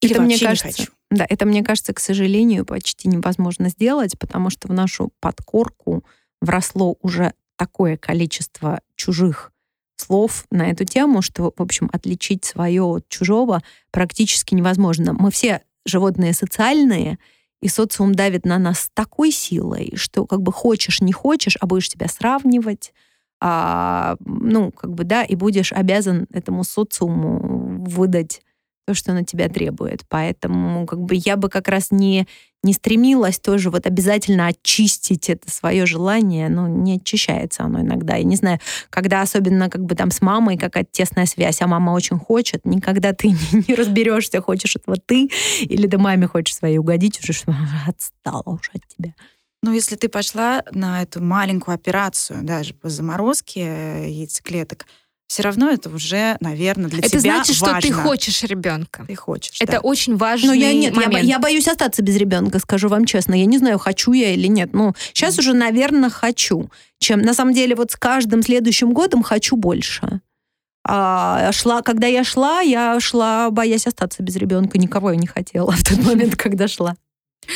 или 0.00 0.12
это 0.12 0.22
мне 0.22 0.38
кажется, 0.38 0.66
не 0.68 0.72
хочу. 0.72 0.92
Да, 1.10 1.26
это, 1.28 1.46
мне 1.46 1.62
кажется, 1.62 1.94
к 1.94 2.00
сожалению, 2.00 2.64
почти 2.64 3.08
невозможно 3.08 3.68
сделать, 3.68 4.18
потому 4.18 4.50
что 4.50 4.68
в 4.68 4.72
нашу 4.72 5.12
подкорку 5.20 6.04
вросло 6.40 6.96
уже 7.00 7.32
такое 7.56 7.96
количество 7.96 8.80
чужих 8.96 9.52
слов 9.96 10.44
на 10.50 10.70
эту 10.70 10.84
тему, 10.84 11.22
что, 11.22 11.52
в 11.56 11.62
общем, 11.62 11.88
отличить 11.92 12.44
свое 12.44 12.82
от 12.82 13.08
чужого 13.08 13.62
практически 13.90 14.54
невозможно. 14.54 15.14
Мы 15.14 15.30
все 15.30 15.62
животные 15.86 16.32
социальные, 16.34 17.18
и 17.62 17.68
социум 17.68 18.14
давит 18.14 18.44
на 18.44 18.58
нас 18.58 18.80
с 18.80 18.90
такой 18.92 19.30
силой, 19.30 19.94
что 19.96 20.26
как 20.26 20.42
бы 20.42 20.52
хочешь, 20.52 21.00
не 21.00 21.12
хочешь, 21.12 21.56
а 21.60 21.66
будешь 21.66 21.88
себя 21.88 22.06
сравнивать, 22.08 22.92
а, 23.40 24.16
ну, 24.20 24.70
как 24.72 24.92
бы, 24.92 25.04
да, 25.04 25.22
и 25.22 25.34
будешь 25.34 25.72
обязан 25.72 26.26
этому 26.32 26.64
социуму 26.64 27.84
выдать 27.84 28.42
то, 28.86 28.94
что 28.94 29.12
на 29.12 29.24
тебя 29.24 29.48
требует. 29.48 30.02
Поэтому 30.08 30.86
как 30.86 31.00
бы 31.00 31.14
я 31.16 31.36
бы 31.36 31.48
как 31.48 31.68
раз 31.68 31.90
не, 31.90 32.26
не 32.62 32.72
стремилась 32.72 33.38
тоже 33.38 33.70
вот 33.70 33.86
обязательно 33.86 34.46
очистить 34.46 35.28
это 35.28 35.50
свое 35.50 35.86
желание, 35.86 36.48
но 36.48 36.68
не 36.68 36.96
очищается 36.96 37.64
оно 37.64 37.80
иногда. 37.80 38.16
Я 38.16 38.24
не 38.24 38.36
знаю, 38.36 38.60
когда 38.88 39.22
особенно 39.22 39.68
как 39.68 39.84
бы 39.84 39.94
там 39.94 40.10
с 40.10 40.22
мамой 40.22 40.56
какая-то 40.56 40.90
тесная 40.92 41.26
связь, 41.26 41.60
а 41.60 41.66
мама 41.66 41.90
очень 41.90 42.18
хочет, 42.18 42.64
никогда 42.64 43.12
ты 43.12 43.28
не, 43.52 43.64
не 43.68 43.74
разберешься, 43.74 44.40
хочешь 44.40 44.76
это 44.76 44.84
вот 44.86 45.04
ты, 45.04 45.30
или 45.60 45.86
ты 45.86 45.98
маме 45.98 46.28
хочешь 46.28 46.54
своей 46.54 46.78
угодить, 46.78 47.20
уже 47.20 47.32
что 47.32 47.54
отстала 47.86 48.44
уже 48.46 48.70
от 48.74 48.86
тебя. 48.86 49.14
Ну, 49.62 49.72
если 49.72 49.96
ты 49.96 50.08
пошла 50.08 50.62
на 50.70 51.02
эту 51.02 51.20
маленькую 51.20 51.74
операцию, 51.74 52.44
даже 52.44 52.72
по 52.72 52.88
заморозке 52.88 54.08
яйцеклеток, 54.08 54.86
все 55.26 55.42
равно 55.42 55.70
это 55.70 55.90
уже, 55.90 56.36
наверное, 56.40 56.88
для 56.88 57.00
это 57.00 57.10
тебя 57.10 57.36
значит, 57.36 57.60
важно. 57.60 57.80
что 57.80 57.88
ты 57.88 57.94
хочешь 57.94 58.42
ребенка. 58.44 59.04
Ты 59.06 59.14
хочешь. 59.16 59.56
Это 59.60 59.72
да. 59.72 59.80
очень 59.80 60.16
важный 60.16 60.48
Но 60.48 60.54
я 60.54 60.72
нет, 60.72 60.94
момент. 60.94 61.24
Я, 61.24 61.34
я 61.34 61.38
боюсь 61.38 61.66
остаться 61.66 62.02
без 62.02 62.16
ребенка, 62.16 62.58
скажу 62.60 62.88
вам 62.88 63.04
честно. 63.04 63.34
Я 63.34 63.46
не 63.46 63.58
знаю, 63.58 63.78
хочу 63.78 64.12
я 64.12 64.32
или 64.32 64.46
нет. 64.46 64.72
Ну, 64.72 64.94
сейчас 65.12 65.36
mm. 65.36 65.40
уже, 65.40 65.52
наверное, 65.54 66.10
хочу. 66.10 66.70
Чем 66.98 67.22
на 67.22 67.34
самом 67.34 67.54
деле 67.54 67.74
вот 67.74 67.90
с 67.90 67.96
каждым 67.96 68.42
следующим 68.42 68.92
годом 68.92 69.22
хочу 69.22 69.56
больше. 69.56 70.20
А 70.88 71.50
шла, 71.50 71.82
когда 71.82 72.06
я 72.06 72.22
шла, 72.22 72.60
я 72.60 73.00
шла, 73.00 73.50
боясь 73.50 73.88
остаться 73.88 74.22
без 74.22 74.36
ребенка. 74.36 74.78
Никого 74.78 75.10
я 75.10 75.16
не 75.16 75.26
хотела 75.26 75.70
в 75.76 75.82
тот 75.82 75.98
момент, 76.04 76.36
когда 76.36 76.68
шла. 76.68 76.94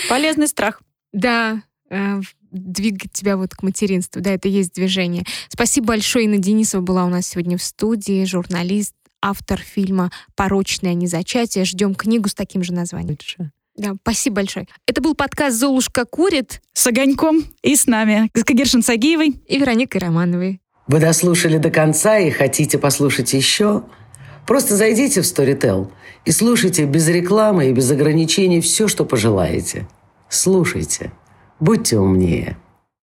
Полезный 0.08 0.48
страх. 0.48 0.82
Да, 1.12 1.62
э, 1.88 2.20
двигать 2.50 3.12
тебя 3.12 3.36
вот 3.36 3.54
к 3.54 3.62
материнству, 3.62 4.20
да, 4.20 4.32
это 4.32 4.48
есть 4.48 4.74
движение. 4.74 5.24
Спасибо 5.48 5.88
большое, 5.88 6.26
Инна 6.26 6.38
Денисова 6.38 6.80
была 6.80 7.04
у 7.04 7.08
нас 7.08 7.28
сегодня 7.28 7.56
в 7.56 7.62
студии, 7.62 8.24
журналист, 8.24 8.94
автор 9.22 9.60
фильма 9.60 10.10
«Порочное 10.34 10.94
незачатие». 10.94 11.64
Ждем 11.64 11.94
книгу 11.94 12.28
с 12.28 12.34
таким 12.34 12.62
же 12.62 12.72
названием. 12.72 13.16
Да, 13.76 13.94
спасибо 14.02 14.36
большое. 14.36 14.66
Это 14.86 15.00
был 15.00 15.14
подкаст 15.14 15.56
«Золушка 15.56 16.04
курит» 16.04 16.60
с 16.72 16.86
Огоньком 16.86 17.44
и 17.62 17.76
с 17.76 17.86
нами, 17.86 18.30
с 18.34 18.44
Кагершин 18.44 18.82
Сагиевой 18.82 19.40
и 19.46 19.58
Вероникой 19.58 20.00
Романовой. 20.00 20.60
Вы 20.86 20.98
дослушали 20.98 21.58
до 21.58 21.70
конца 21.70 22.18
и 22.18 22.30
хотите 22.30 22.76
послушать 22.76 23.32
еще? 23.32 23.84
Просто 24.46 24.76
зайдите 24.76 25.22
в 25.22 25.24
Storytel 25.24 25.90
и 26.24 26.32
слушайте 26.32 26.84
без 26.84 27.08
рекламы 27.08 27.70
и 27.70 27.72
без 27.72 27.90
ограничений 27.90 28.60
все, 28.60 28.88
что 28.88 29.04
пожелаете. 29.04 29.88
Слушайте. 30.28 31.12
Будьте 31.60 31.98
умнее. 31.98 32.56